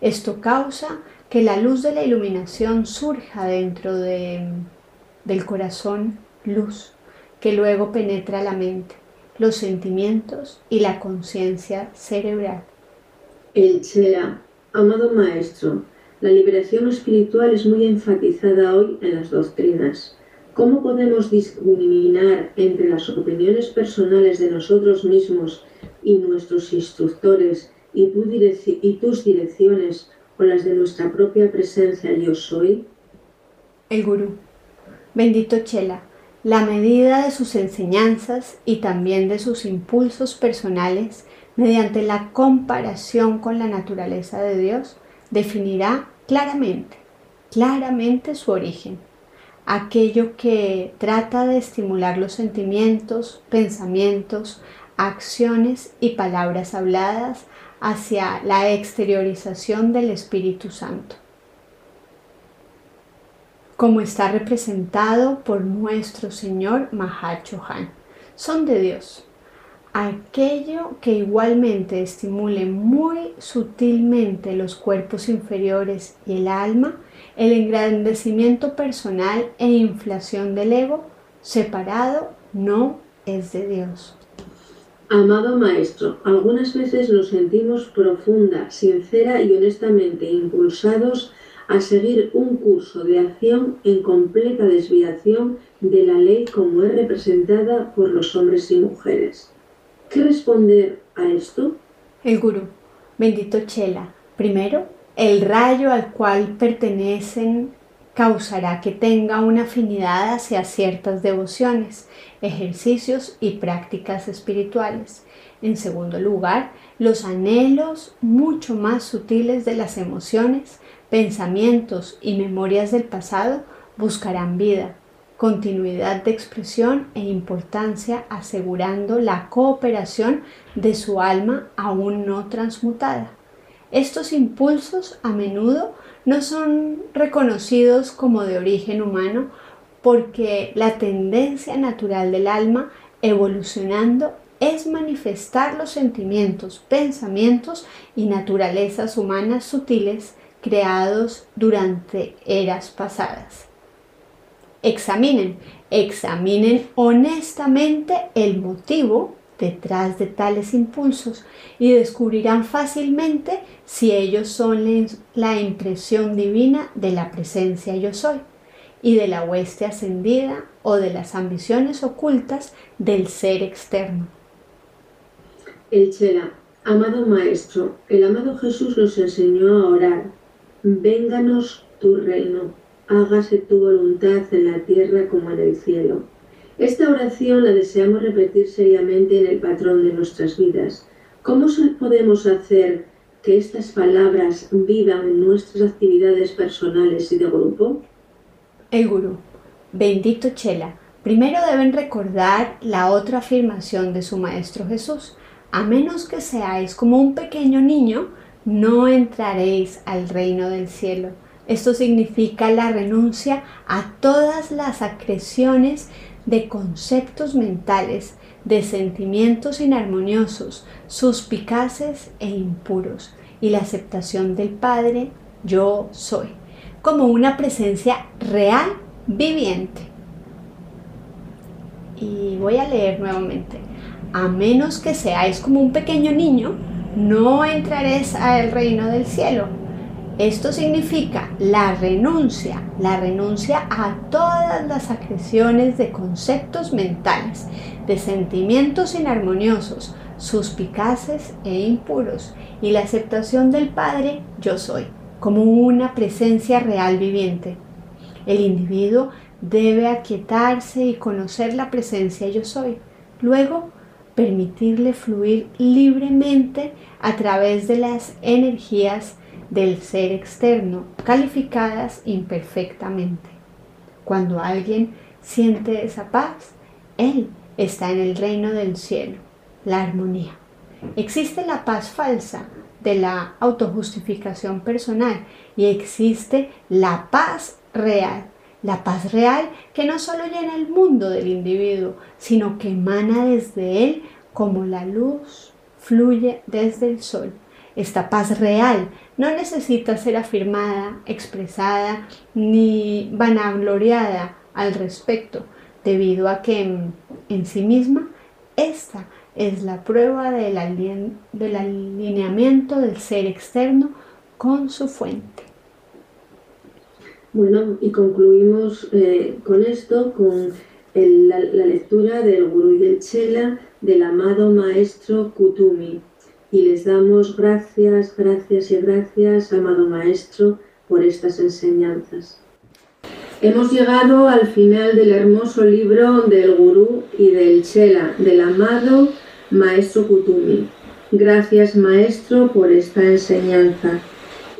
Esto 0.00 0.40
causa 0.40 1.00
que 1.28 1.42
la 1.42 1.58
luz 1.58 1.82
de 1.82 1.94
la 1.94 2.02
iluminación 2.02 2.86
surja 2.86 3.44
dentro 3.44 3.94
de, 3.94 4.48
del 5.24 5.44
corazón 5.44 6.18
luz 6.44 6.93
que 7.44 7.52
luego 7.52 7.92
penetra 7.92 8.42
la 8.42 8.56
mente, 8.56 8.94
los 9.36 9.56
sentimientos 9.56 10.62
y 10.70 10.80
la 10.80 10.98
conciencia 10.98 11.90
cerebral. 11.92 12.64
El 13.52 13.82
Chela, 13.82 14.40
amado 14.72 15.12
Maestro, 15.12 15.82
la 16.22 16.30
liberación 16.30 16.88
espiritual 16.88 17.52
es 17.52 17.66
muy 17.66 17.84
enfatizada 17.84 18.74
hoy 18.74 18.96
en 19.02 19.16
las 19.16 19.30
doctrinas. 19.30 20.16
¿Cómo 20.54 20.82
podemos 20.82 21.30
discriminar 21.30 22.50
entre 22.56 22.88
las 22.88 23.10
opiniones 23.10 23.66
personales 23.66 24.38
de 24.38 24.50
nosotros 24.50 25.04
mismos 25.04 25.66
y 26.02 26.14
nuestros 26.14 26.72
instructores 26.72 27.70
y, 27.92 28.06
tu 28.06 28.24
y 28.24 28.92
tus 29.02 29.22
direcciones 29.22 30.10
o 30.38 30.44
las 30.44 30.64
de 30.64 30.72
nuestra 30.72 31.12
propia 31.12 31.52
presencia 31.52 32.10
yo 32.16 32.34
soy? 32.34 32.86
El 33.90 34.02
gurú. 34.02 34.30
Bendito 35.12 35.58
Chela, 35.58 36.04
la 36.44 36.60
medida 36.60 37.24
de 37.24 37.30
sus 37.30 37.54
enseñanzas 37.54 38.58
y 38.66 38.76
también 38.76 39.28
de 39.30 39.38
sus 39.38 39.64
impulsos 39.64 40.34
personales 40.34 41.24
mediante 41.56 42.02
la 42.02 42.32
comparación 42.32 43.38
con 43.38 43.58
la 43.58 43.66
naturaleza 43.66 44.42
de 44.42 44.58
Dios 44.58 44.98
definirá 45.30 46.10
claramente, 46.28 46.98
claramente 47.50 48.34
su 48.34 48.52
origen. 48.52 48.98
Aquello 49.64 50.36
que 50.36 50.94
trata 50.98 51.46
de 51.46 51.56
estimular 51.56 52.18
los 52.18 52.34
sentimientos, 52.34 53.42
pensamientos, 53.48 54.60
acciones 54.98 55.94
y 55.98 56.10
palabras 56.10 56.74
habladas 56.74 57.46
hacia 57.80 58.42
la 58.44 58.70
exteriorización 58.70 59.94
del 59.94 60.10
Espíritu 60.10 60.70
Santo 60.70 61.23
como 63.76 64.00
está 64.00 64.30
representado 64.30 65.40
por 65.40 65.62
nuestro 65.62 66.30
Señor 66.30 66.88
Mahachohan. 66.92 67.90
Son 68.36 68.66
de 68.66 68.80
Dios. 68.80 69.24
Aquello 69.92 70.96
que 71.00 71.12
igualmente 71.12 72.02
estimule 72.02 72.66
muy 72.66 73.32
sutilmente 73.38 74.56
los 74.56 74.74
cuerpos 74.74 75.28
inferiores 75.28 76.16
y 76.26 76.38
el 76.38 76.48
alma, 76.48 76.96
el 77.36 77.52
engrandecimiento 77.52 78.74
personal 78.74 79.46
e 79.58 79.68
inflación 79.68 80.56
del 80.56 80.72
ego, 80.72 81.04
separado, 81.42 82.30
no 82.52 82.98
es 83.26 83.52
de 83.52 83.68
Dios. 83.68 84.16
Amado 85.10 85.58
Maestro, 85.58 86.18
algunas 86.24 86.74
veces 86.74 87.10
nos 87.10 87.28
sentimos 87.28 87.84
profunda, 87.84 88.70
sincera 88.70 89.42
y 89.42 89.56
honestamente 89.56 90.28
impulsados 90.28 91.32
a 91.68 91.80
seguir 91.80 92.30
un 92.34 92.56
curso 92.56 93.04
de 93.04 93.18
acción 93.18 93.78
en 93.84 94.02
completa 94.02 94.64
desviación 94.64 95.58
de 95.80 96.04
la 96.04 96.14
ley 96.14 96.44
como 96.44 96.82
es 96.82 96.94
representada 96.94 97.94
por 97.94 98.10
los 98.10 98.34
hombres 98.36 98.70
y 98.70 98.80
mujeres. 98.80 99.50
¿Qué 100.10 100.22
responder 100.22 101.00
a 101.16 101.26
esto? 101.26 101.76
El 102.22 102.38
gurú, 102.40 102.62
bendito 103.18 103.60
Chela, 103.66 104.14
primero, 104.36 104.86
el 105.16 105.40
rayo 105.42 105.92
al 105.92 106.12
cual 106.12 106.56
pertenecen 106.58 107.72
causará 108.14 108.80
que 108.80 108.92
tenga 108.92 109.40
una 109.40 109.62
afinidad 109.62 110.34
hacia 110.34 110.64
ciertas 110.64 111.22
devociones, 111.22 112.08
ejercicios 112.42 113.36
y 113.40 113.52
prácticas 113.58 114.28
espirituales. 114.28 115.24
En 115.62 115.76
segundo 115.76 116.20
lugar, 116.20 116.72
los 116.98 117.24
anhelos 117.24 118.14
mucho 118.20 118.74
más 118.74 119.02
sutiles 119.02 119.64
de 119.64 119.74
las 119.74 119.98
emociones 119.98 120.78
pensamientos 121.10 122.18
y 122.20 122.36
memorias 122.36 122.90
del 122.90 123.04
pasado 123.04 123.62
buscarán 123.96 124.58
vida, 124.58 124.96
continuidad 125.36 126.22
de 126.24 126.30
expresión 126.30 127.08
e 127.14 127.20
importancia 127.20 128.24
asegurando 128.28 129.20
la 129.20 129.48
cooperación 129.50 130.42
de 130.74 130.94
su 130.94 131.20
alma 131.20 131.68
aún 131.76 132.26
no 132.26 132.48
transmutada. 132.48 133.32
Estos 133.90 134.32
impulsos 134.32 135.18
a 135.22 135.28
menudo 135.28 135.94
no 136.24 136.42
son 136.42 137.02
reconocidos 137.12 138.10
como 138.10 138.42
de 138.42 138.58
origen 138.58 139.02
humano 139.02 139.50
porque 140.02 140.72
la 140.74 140.98
tendencia 140.98 141.76
natural 141.76 142.32
del 142.32 142.46
alma 142.46 142.90
evolucionando 143.22 144.34
es 144.60 144.86
manifestar 144.86 145.74
los 145.74 145.90
sentimientos, 145.90 146.82
pensamientos 146.88 147.86
y 148.16 148.26
naturalezas 148.26 149.16
humanas 149.16 149.64
sutiles 149.64 150.34
creados 150.64 151.46
durante 151.56 152.36
eras 152.46 152.88
pasadas. 152.88 153.66
Examinen, 154.82 155.58
examinen 155.90 156.88
honestamente 156.94 158.14
el 158.34 158.62
motivo 158.62 159.34
detrás 159.58 160.18
de 160.18 160.24
tales 160.24 160.72
impulsos 160.72 161.44
y 161.78 161.92
descubrirán 161.92 162.64
fácilmente 162.64 163.60
si 163.84 164.10
ellos 164.12 164.48
son 164.48 165.06
la 165.34 165.60
impresión 165.60 166.34
divina 166.34 166.90
de 166.94 167.12
la 167.12 167.30
presencia 167.30 167.94
yo 167.96 168.14
soy 168.14 168.40
y 169.02 169.16
de 169.16 169.28
la 169.28 169.44
hueste 169.44 169.84
ascendida 169.84 170.64
o 170.82 170.96
de 170.96 171.12
las 171.12 171.34
ambiciones 171.34 172.02
ocultas 172.02 172.72
del 172.96 173.28
ser 173.28 173.62
externo. 173.62 174.28
El 175.90 176.10
Chela, 176.10 176.54
amado 176.84 177.26
Maestro, 177.26 177.96
el 178.08 178.24
amado 178.24 178.56
Jesús 178.56 178.96
nos 178.96 179.18
enseñó 179.18 179.68
a 179.68 179.88
orar 179.90 180.43
Vénganos 180.86 181.86
tu 181.98 182.16
reino, 182.16 182.74
hágase 183.08 183.56
tu 183.56 183.78
voluntad 183.78 184.42
en 184.52 184.70
la 184.70 184.80
tierra 184.80 185.28
como 185.30 185.50
en 185.50 185.58
el 185.58 185.76
cielo. 185.76 186.24
Esta 186.76 187.08
oración 187.08 187.64
la 187.64 187.72
deseamos 187.72 188.22
repetir 188.22 188.68
seriamente 188.68 189.40
en 189.40 189.46
el 189.46 189.60
patrón 189.60 190.04
de 190.04 190.12
nuestras 190.12 190.58
vidas. 190.58 191.08
¿Cómo 191.42 191.68
podemos 191.98 192.46
hacer 192.46 193.06
que 193.42 193.56
estas 193.56 193.92
palabras 193.92 194.68
vivan 194.72 195.22
en 195.22 195.46
nuestras 195.46 195.90
actividades 195.90 196.50
personales 196.50 197.32
y 197.32 197.38
de 197.38 197.46
grupo? 197.46 198.02
El 198.90 199.08
gurú. 199.08 199.38
Bendito 199.90 200.50
Chela. 200.50 200.98
Primero 201.22 201.60
deben 201.66 201.94
recordar 201.94 202.76
la 202.82 203.10
otra 203.10 203.38
afirmación 203.38 204.12
de 204.12 204.20
su 204.20 204.36
Maestro 204.36 204.86
Jesús. 204.86 205.34
A 205.70 205.82
menos 205.82 206.28
que 206.28 206.42
seáis 206.42 206.94
como 206.94 207.18
un 207.18 207.34
pequeño 207.34 207.80
niño, 207.80 208.28
no 208.64 209.08
entraréis 209.08 210.00
al 210.06 210.28
reino 210.28 210.70
del 210.70 210.88
cielo. 210.88 211.30
Esto 211.66 211.94
significa 211.94 212.70
la 212.70 212.90
renuncia 212.90 213.64
a 213.86 214.12
todas 214.20 214.70
las 214.70 215.02
acreciones 215.02 216.08
de 216.46 216.68
conceptos 216.68 217.54
mentales, 217.54 218.34
de 218.64 218.82
sentimientos 218.82 219.80
inarmoniosos, 219.80 220.86
suspicaces 221.06 222.32
e 222.38 222.48
impuros, 222.48 223.34
y 223.60 223.70
la 223.70 223.78
aceptación 223.78 224.56
del 224.56 224.70
Padre, 224.70 225.30
yo 225.62 226.08
soy, 226.12 226.48
como 227.00 227.24
una 227.24 227.56
presencia 227.56 228.26
real, 228.40 228.90
viviente. 229.26 230.02
Y 232.20 232.56
voy 232.56 232.76
a 232.76 232.88
leer 232.88 233.20
nuevamente. 233.20 233.78
A 234.34 234.48
menos 234.48 234.98
que 234.98 235.14
seáis 235.14 235.60
como 235.60 235.80
un 235.80 235.92
pequeño 235.92 236.32
niño, 236.32 236.74
no 237.16 237.64
entraréis 237.64 238.34
al 238.34 238.70
reino 238.72 239.06
del 239.08 239.26
cielo. 239.26 239.68
Esto 240.38 240.72
significa 240.72 241.50
la 241.60 241.94
renuncia, 241.94 242.82
la 242.98 243.20
renuncia 243.20 243.86
a 243.88 244.16
todas 244.30 244.84
las 244.88 245.10
acreciones 245.10 245.96
de 245.96 246.10
conceptos 246.10 246.92
mentales, 246.92 247.68
de 248.08 248.18
sentimientos 248.18 249.14
inarmoniosos, 249.14 250.16
suspicaces 250.36 251.54
e 251.64 251.82
impuros, 251.82 252.54
y 252.82 252.90
la 252.90 253.00
aceptación 253.00 253.70
del 253.70 253.90
Padre 253.90 254.40
yo 254.60 254.76
soy, 254.76 255.06
como 255.38 255.62
una 255.62 256.14
presencia 256.14 256.80
real 256.80 257.18
viviente. 257.18 257.76
El 258.44 258.60
individuo 258.60 259.30
debe 259.60 260.08
aquietarse 260.08 261.04
y 261.04 261.14
conocer 261.14 261.74
la 261.74 261.92
presencia 261.92 262.48
yo 262.48 262.64
soy. 262.64 262.98
Luego, 263.40 263.90
permitirle 264.34 265.12
fluir 265.12 265.68
libremente 265.78 266.92
a 267.20 267.36
través 267.36 267.88
de 267.88 267.98
las 267.98 268.36
energías 268.42 269.36
del 269.70 270.00
ser 270.02 270.32
externo, 270.32 271.04
calificadas 271.24 272.22
imperfectamente. 272.24 273.48
Cuando 274.24 274.60
alguien 274.60 275.14
siente 275.40 276.04
esa 276.04 276.30
paz, 276.30 276.72
él 277.18 277.50
está 277.76 278.10
en 278.10 278.20
el 278.20 278.36
reino 278.36 278.70
del 278.70 278.96
cielo, 278.96 279.38
la 279.84 280.02
armonía. 280.02 280.52
Existe 281.16 281.66
la 281.66 281.84
paz 281.84 282.10
falsa 282.10 282.68
de 283.02 283.16
la 283.16 283.54
autojustificación 283.60 284.80
personal 284.80 285.44
y 285.76 285.86
existe 285.86 286.70
la 286.88 287.28
paz 287.30 287.78
real 287.92 288.46
la 288.84 289.02
paz 289.02 289.32
real 289.32 289.70
que 289.94 290.04
no 290.04 290.20
solo 290.20 290.44
llena 290.44 290.76
el 290.76 290.88
mundo 290.88 291.30
del 291.30 291.48
individuo, 291.48 292.14
sino 292.38 292.78
que 292.78 292.90
emana 292.90 293.46
desde 293.46 294.04
él 294.04 294.22
como 294.52 294.84
la 294.84 295.04
luz 295.06 295.72
fluye 295.98 296.62
desde 296.66 297.10
el 297.10 297.22
sol. 297.22 297.54
Esta 297.96 298.28
paz 298.28 298.58
real 298.60 299.08
no 299.36 299.50
necesita 299.50 300.16
ser 300.16 300.36
afirmada, 300.36 301.18
expresada 301.26 302.28
ni 302.54 303.30
vanagloriada 303.32 304.56
al 304.74 304.94
respecto, 304.94 305.66
debido 306.04 306.48
a 306.48 306.60
que 306.60 306.98
en, 307.48 307.66
sí 307.66 307.82
misma 307.82 308.28
esta 308.76 309.26
es 309.54 309.82
la 309.82 310.04
prueba 310.04 310.50
del 310.50 310.76
alineamiento 310.76 312.98
del 312.98 313.16
ser 313.16 313.46
externo 313.46 314.10
con 314.58 314.90
su 314.90 315.08
fuente. 315.08 315.63
Bueno, 317.54 317.98
y 318.00 318.10
concluimos 318.10 319.06
eh, 319.12 319.60
con 319.62 319.84
esto, 319.84 320.32
con 320.32 320.72
la, 321.14 321.60
lectura 321.60 322.42
del 322.42 322.68
Gurú 322.68 322.94
y 322.94 322.98
del 322.98 323.20
Chela 323.20 323.78
del 324.00 324.24
amado 324.24 324.70
Maestro 324.70 325.54
Kutumi. 325.54 326.20
Y 326.72 326.82
les 326.82 327.04
damos 327.04 327.56
gracias, 327.56 328.34
gracias 328.36 328.90
y 328.90 328.96
gracias, 328.96 329.72
amado 329.72 330.08
Maestro, 330.08 330.80
por 331.06 331.22
estas 331.22 331.60
enseñanzas. 331.60 332.60
Hemos 333.62 333.92
llegado 333.92 334.48
al 334.48 334.66
final 334.66 335.14
del 335.14 335.30
hermoso 335.30 335.84
libro 335.84 336.42
del 336.42 336.74
gurú 336.74 337.22
y 337.38 337.50
del 337.50 337.84
chela, 337.84 338.34
del 338.36 338.60
amado 338.62 339.28
maestro 339.70 340.26
Kutumi. 340.26 340.88
Gracias 341.30 341.94
maestro 341.94 342.72
por 342.72 342.90
esta 342.90 343.22
enseñanza. 343.22 344.20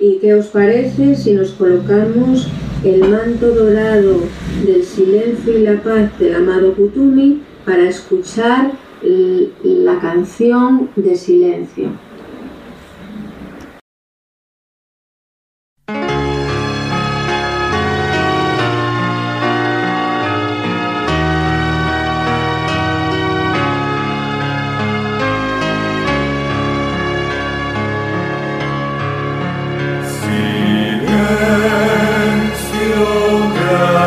¿Y 0.04 0.18
qué 0.18 0.34
os 0.34 0.48
parece 0.48 1.16
si 1.16 1.32
nos 1.32 1.52
colocamos 1.52 2.46
el 2.84 3.08
manto 3.08 3.54
dorado 3.54 4.20
del 4.66 4.84
silencio 4.84 5.58
y 5.58 5.62
la 5.62 5.82
paz 5.82 6.18
del 6.18 6.34
amado 6.34 6.74
Kutumi 6.74 7.40
para 7.64 7.88
escuchar 7.88 8.72
la 9.62 9.98
canción 10.00 10.90
de 10.94 11.16
silencio? 11.16 11.88
Parece, 33.76 34.03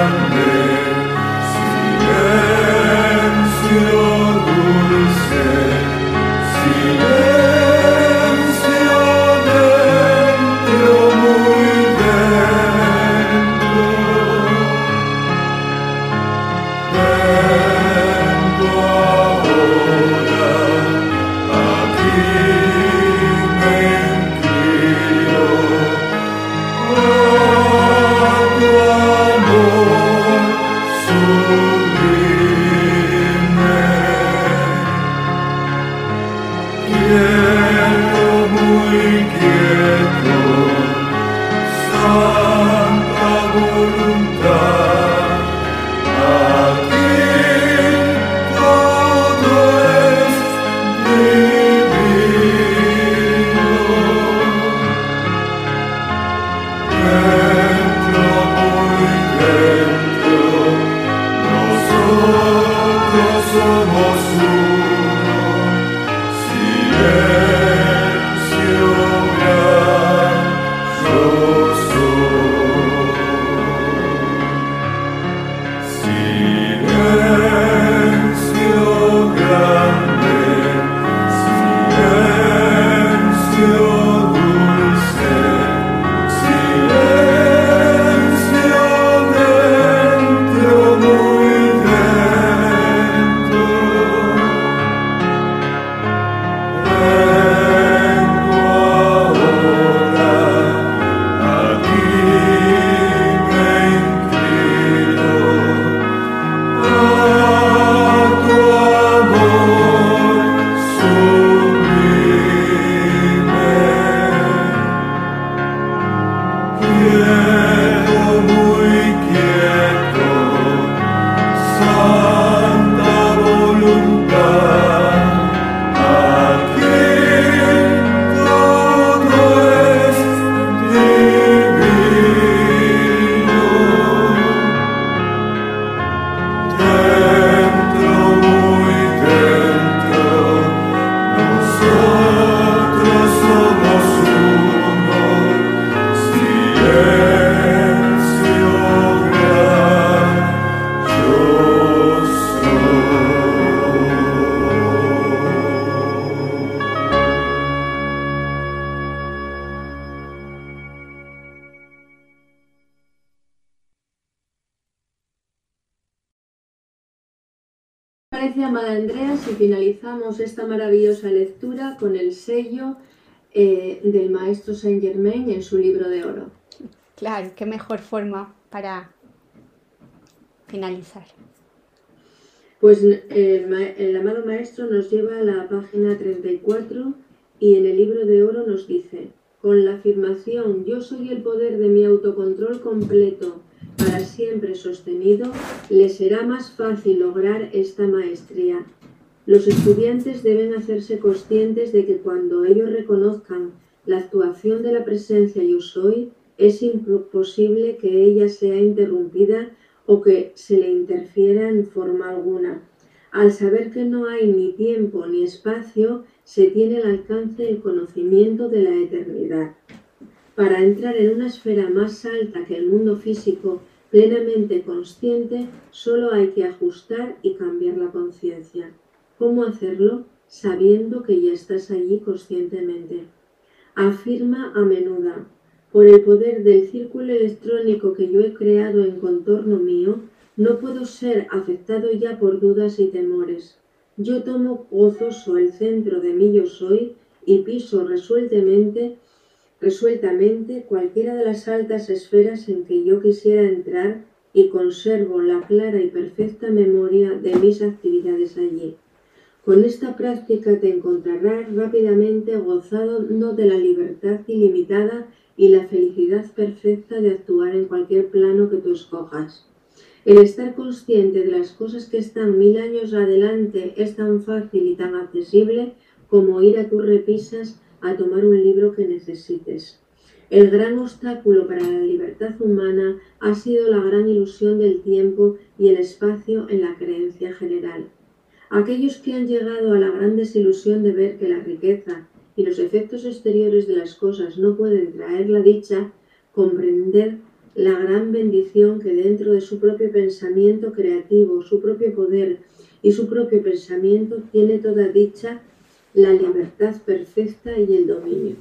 esta 170.40 170.66
maravillosa 170.66 171.30
lectura 171.30 171.98
con 172.00 172.16
el 172.16 172.34
sello 172.34 172.98
eh, 173.54 174.02
del 174.04 174.30
maestro 174.30 174.74
Saint 174.76 175.02
Germain 175.02 175.50
en 175.50 175.64
su 175.64 175.78
libro 175.78 176.10
de 176.10 176.26
oro? 176.26 176.52
Claro, 177.16 177.52
qué 177.56 177.66
mejor 177.66 178.00
forma 178.00 178.54
para 178.70 179.12
finalizar. 180.68 181.26
Pues 182.80 183.02
el, 183.02 184.16
amado 184.16 184.46
maestro 184.46 184.86
nos 184.86 185.10
lleva 185.10 185.40
a 185.40 185.44
la 185.44 185.68
página 185.68 186.16
34 186.16 187.14
y 187.60 187.76
en 187.76 187.86
el 187.88 187.98
libro 187.98 188.26
de 188.26 188.44
oro 188.44 188.68
nos 188.68 188.88
dice, 188.88 189.30
con 189.62 189.84
la 189.84 189.96
afirmación 189.96 190.86
yo 190.86 191.02
soy 191.02 191.30
el 191.30 191.42
poder 191.42 191.80
de 191.80 191.88
mi 191.88 192.06
autocontrol 192.06 192.82
completo 192.82 193.62
para 193.98 194.20
siempre 194.20 194.76
sostenido, 194.76 195.52
le 195.90 196.10
será 196.10 196.44
más 196.44 196.72
fácil 196.72 197.20
lograr 197.20 197.72
esta 197.74 198.04
maestría. 198.04 198.86
Los 199.48 199.66
estudiantes 199.66 200.44
deben 200.44 200.74
hacerse 200.74 201.20
conscientes 201.20 201.94
de 201.94 202.06
que 202.06 202.18
cuando 202.18 202.66
ellos 202.66 202.92
reconozcan 202.92 203.72
la 204.06 204.18
actuación 204.18 204.84
de 204.84 204.92
la 204.92 205.06
presencia 205.06 205.64
yo 205.64 205.80
soy, 205.80 206.34
es 206.58 206.84
imposible 206.84 207.96
que 207.96 208.26
ella 208.26 208.50
sea 208.50 208.76
interrumpida 208.76 209.72
o 210.06 210.22
que 210.22 210.52
se 210.56 210.78
le 210.78 210.92
interfiera 210.92 211.70
en 211.70 211.86
forma 211.86 212.30
alguna. 212.30 212.82
Al 213.32 213.54
saber 213.54 213.92
que 213.92 214.04
no 214.04 214.28
hay 214.28 214.52
ni 214.52 214.74
tiempo 214.74 215.26
ni 215.26 215.44
espacio, 215.44 216.26
se 216.44 216.66
tiene 216.66 216.98
el 216.98 217.08
alcance 217.08 217.64
del 217.64 217.80
conocimiento 217.80 218.68
de 218.68 218.84
la 218.84 218.96
eternidad. 218.96 219.76
Para 220.56 220.84
entrar 220.84 221.16
en 221.16 221.36
una 221.36 221.48
esfera 221.48 221.90
más 221.90 222.26
alta 222.26 222.66
que 222.66 222.76
el 222.76 222.88
mundo 222.88 223.16
físico, 223.16 223.80
plenamente 224.12 224.82
consciente, 224.82 225.70
solo 225.92 226.34
hay 226.34 226.50
que 226.50 226.66
ajustar 226.66 227.38
y 227.44 227.54
cambiar 227.54 227.98
la 227.98 228.12
conciencia. 228.12 228.92
¿Cómo 229.38 229.64
hacerlo? 229.64 230.26
Sabiendo 230.48 231.24
que 231.24 231.42
ya 231.42 231.54
estás 231.54 231.92
allí 231.92 232.20
conscientemente. 232.20 233.26
Afirma 233.96 234.72
a 234.76 234.82
menudo, 234.82 235.46
por 235.92 236.06
el 236.06 236.22
poder 236.22 236.64
del 236.64 236.88
círculo 236.88 237.34
electrónico 237.34 238.14
que 238.14 238.32
yo 238.32 238.42
he 238.42 238.54
creado 238.54 239.04
en 239.04 239.20
contorno 239.20 239.78
mío, 239.78 240.22
no 240.56 240.80
puedo 240.80 241.06
ser 241.06 241.48
afectado 241.52 242.12
ya 242.12 242.40
por 242.40 242.60
dudas 242.60 243.00
y 243.00 243.08
temores. 243.08 243.78
Yo 244.18 244.44
tomo 244.44 244.88
gozoso 244.90 245.58
el 245.58 245.72
centro 245.72 246.20
de 246.20 246.34
mí 246.34 246.54
yo 246.54 246.66
soy 246.66 247.14
y 247.46 247.60
piso 247.60 248.06
resueltamente 248.08 249.18
resueltamente 249.80 250.86
cualquiera 250.88 251.36
de 251.36 251.46
las 251.46 251.68
altas 251.68 252.10
esferas 252.10 252.68
en 252.68 252.86
que 252.86 253.04
yo 253.04 253.22
quisiera 253.22 253.62
entrar 253.62 254.26
y 254.54 254.70
conservo 254.70 255.42
la 255.42 255.62
clara 255.68 256.02
y 256.02 256.10
perfecta 256.10 256.72
memoria 256.72 257.32
de 257.32 257.56
mis 257.56 257.82
actividades 257.82 258.58
allí. 258.58 258.96
Con 259.68 259.84
esta 259.84 260.16
práctica 260.16 260.80
te 260.80 260.88
encontrarás 260.88 261.76
rápidamente 261.76 262.56
gozado 262.56 263.20
de 263.20 263.66
la 263.66 263.78
libertad 263.78 264.40
ilimitada 264.48 265.28
y 265.58 265.68
la 265.68 265.86
felicidad 265.88 266.50
perfecta 266.54 267.20
de 267.20 267.32
actuar 267.32 267.76
en 267.76 267.84
cualquier 267.84 268.28
plano 268.28 268.70
que 268.70 268.78
tú 268.78 268.94
escojas. 268.94 269.68
El 270.24 270.38
estar 270.38 270.74
consciente 270.74 271.44
de 271.44 271.52
las 271.52 271.74
cosas 271.74 272.06
que 272.06 272.18
están 272.18 272.58
mil 272.58 272.78
años 272.78 273.14
adelante 273.14 273.94
es 273.98 274.16
tan 274.16 274.42
fácil 274.42 274.88
y 274.88 274.96
tan 274.96 275.16
accesible 275.16 275.96
como 276.30 276.62
ir 276.62 276.80
a 276.80 276.88
tus 276.88 277.06
repisas 277.06 277.82
a 278.00 278.16
tomar 278.16 278.46
un 278.46 278.64
libro 278.64 278.94
que 278.94 279.06
necesites. 279.06 280.00
El 280.50 280.70
gran 280.70 280.98
obstáculo 280.98 281.68
para 281.68 281.82
la 281.82 282.04
libertad 282.04 282.56
humana 282.62 283.20
ha 283.42 283.54
sido 283.54 283.90
la 283.90 284.02
gran 284.02 284.30
ilusión 284.30 284.80
del 284.80 285.02
tiempo 285.02 285.58
y 285.78 285.90
el 285.90 285.98
espacio 285.98 286.70
en 286.70 286.84
la 286.84 286.96
creencia 286.96 287.52
general. 287.52 288.06
Aquellos 288.70 289.18
que 289.18 289.34
han 289.34 289.48
llegado 289.48 289.94
a 289.94 290.00
la 290.00 290.12
gran 290.12 290.36
desilusión 290.36 291.02
de 291.04 291.14
ver 291.14 291.38
que 291.38 291.48
la 291.48 291.60
riqueza 291.60 292.28
y 292.56 292.64
los 292.64 292.80
efectos 292.80 293.24
exteriores 293.24 293.88
de 293.88 293.96
las 293.96 294.16
cosas 294.16 294.58
no 294.58 294.76
pueden 294.76 295.14
traer 295.14 295.50
la 295.50 295.62
dicha, 295.62 296.12
comprender 296.52 297.38
la 297.76 297.98
gran 297.98 298.32
bendición 298.32 299.00
que 299.00 299.14
dentro 299.14 299.54
de 299.54 299.62
su 299.62 299.80
propio 299.80 300.12
pensamiento 300.12 300.92
creativo, 300.92 301.62
su 301.62 301.80
propio 301.80 302.14
poder 302.14 302.58
y 303.02 303.12
su 303.12 303.28
propio 303.28 303.62
pensamiento 303.62 304.42
tiene 304.52 304.80
toda 304.80 305.08
dicha, 305.08 305.62
la 306.14 306.34
libertad 306.34 306.96
perfecta 307.06 307.78
y 307.78 307.96
el 307.96 308.08
dominio. 308.08 308.56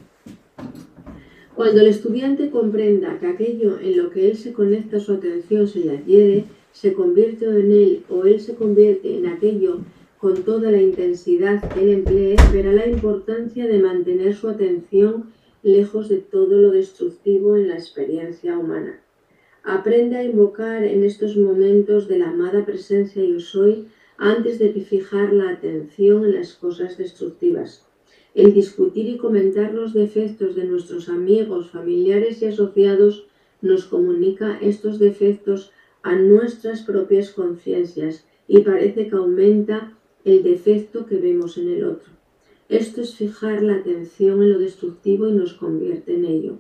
Cuando 1.55 1.81
el 1.81 1.87
estudiante 1.87 2.51
comprenda 2.51 3.19
que 3.19 3.27
aquello 3.27 3.79
en 3.81 3.97
lo 3.97 4.11
que 4.11 4.31
él 4.31 4.37
se 4.37 4.53
conecta 4.53 5.01
su 5.01 5.15
atención 5.15 5.67
se 5.67 5.81
le 5.81 5.99
adhiere, 5.99 6.45
se 6.81 6.93
convierte 6.93 7.47
en 7.47 7.73
él 7.73 8.05
o 8.11 8.27
él 8.27 8.39
se 8.39 8.55
convierte 8.55 9.17
en 9.17 9.27
aquello 9.29 9.79
con 10.19 10.43
toda 10.43 10.71
la 10.71 10.83
intensidad 10.83 11.73
que 11.73 11.81
él 11.81 11.89
emplee, 11.89 12.37
verá 12.53 12.71
la 12.71 12.87
importancia 12.87 13.67
de 13.67 13.79
mantener 13.79 14.35
su 14.35 14.51
atención 14.51 15.33
lejos 15.63 16.11
de 16.11 16.19
todo 16.19 16.61
lo 16.61 16.71
destructivo 16.73 17.57
en 17.57 17.69
la 17.69 17.77
experiencia 17.77 18.59
humana. 18.59 19.01
Aprende 19.63 20.17
a 20.17 20.25
invocar 20.25 20.85
en 20.85 21.03
estos 21.03 21.35
momentos 21.39 22.09
de 22.09 22.19
la 22.19 22.29
amada 22.29 22.67
presencia 22.67 23.25
yo 23.25 23.41
soy 23.41 23.89
antes 24.19 24.59
de 24.59 24.69
fijar 24.75 25.33
la 25.33 25.53
atención 25.53 26.27
en 26.27 26.35
las 26.35 26.53
cosas 26.53 26.99
destructivas. 26.99 27.87
El 28.35 28.53
discutir 28.53 29.09
y 29.09 29.17
comentar 29.17 29.73
los 29.73 29.95
defectos 29.95 30.55
de 30.55 30.67
nuestros 30.67 31.09
amigos, 31.09 31.71
familiares 31.71 32.43
y 32.43 32.47
asociados 32.47 33.27
nos 33.63 33.87
comunica 33.87 34.59
estos 34.61 34.99
defectos 34.99 35.73
a 36.07 36.15
nuestras 36.15 36.83
propias 36.83 37.31
conciencias 37.31 38.25
y 38.47 38.61
parece 38.61 39.09
que 39.09 39.17
aumenta 39.17 39.93
el 40.25 40.45
defecto 40.45 41.05
que 41.05 41.17
vemos 41.17 41.59
en 41.59 41.69
el 41.69 41.83
otro. 41.83 42.13
Esto 42.69 43.01
es 43.01 43.17
fijar 43.17 43.61
la 43.61 43.75
atención 43.75 44.41
en 44.41 44.53
lo 44.53 44.61
destructivo 44.61 45.27
y 45.27 45.33
nos 45.33 45.55
convierte 45.55 46.15
en 46.15 46.25
ello. 46.25 46.59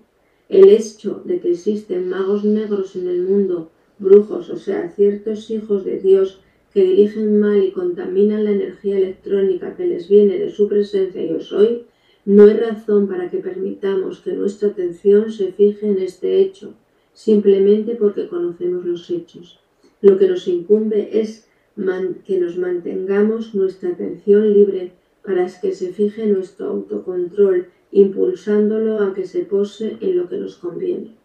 El 0.49 0.69
hecho 0.69 1.23
de 1.25 1.39
que 1.39 1.53
existen 1.53 2.09
magos 2.09 2.45
negros 2.45 2.97
en 2.97 3.07
el 3.07 3.23
mundo, 3.23 3.71
brujos, 4.01 4.51
o 4.51 4.57
sea, 4.57 4.91
ciertos 4.91 5.49
hijos 5.53 5.85
de 5.85 6.01
Dios 6.01 6.41
que 6.75 6.83
dirigen 6.83 7.39
mal 7.39 7.63
y 7.63 7.71
contaminan 7.71 8.43
la 8.43 8.51
energía 8.51 8.99
electrónica 8.99 9.77
que 9.77 9.87
les 9.87 10.09
viene 10.09 10.41
de 10.41 10.51
su 10.51 10.67
presencia 10.69 11.25
yo 11.25 11.39
soy, 11.39 11.85
no 12.25 12.49
es 12.49 12.59
razón 12.59 13.07
para 13.07 13.31
que 13.31 13.39
permitamos 13.39 14.19
que 14.19 14.33
nuestra 14.33 14.71
atención 14.71 15.31
se 15.31 15.53
fije 15.53 15.87
en 15.87 16.01
este 16.01 16.41
hecho, 16.41 16.75
simplemente 17.17 17.95
porque 17.95 18.29
conocemos 18.29 18.85
los 18.85 19.11
hechos. 19.11 19.59
Lo 20.03 20.19
que 20.19 20.29
nos 20.29 20.47
incumbe 20.47 21.19
es 21.19 21.49
que 22.27 22.39
nos 22.39 22.59
mantengamos 22.59 23.55
nuestra 23.55 23.89
atención 23.91 24.53
libre 24.53 24.93
para 25.25 25.47
que 25.61 25.73
se 25.73 25.93
fije 25.95 26.27
nuestro 26.27 26.67
autocontrol, 26.67 27.69
impulsándolo 27.91 29.01
a 29.01 29.14
que 29.14 29.25
se 29.27 29.41
pose 29.41 29.97
en 30.03 30.19
lo 30.19 30.29
que 30.29 30.37
nos 30.37 30.57
conviene. 30.57 31.17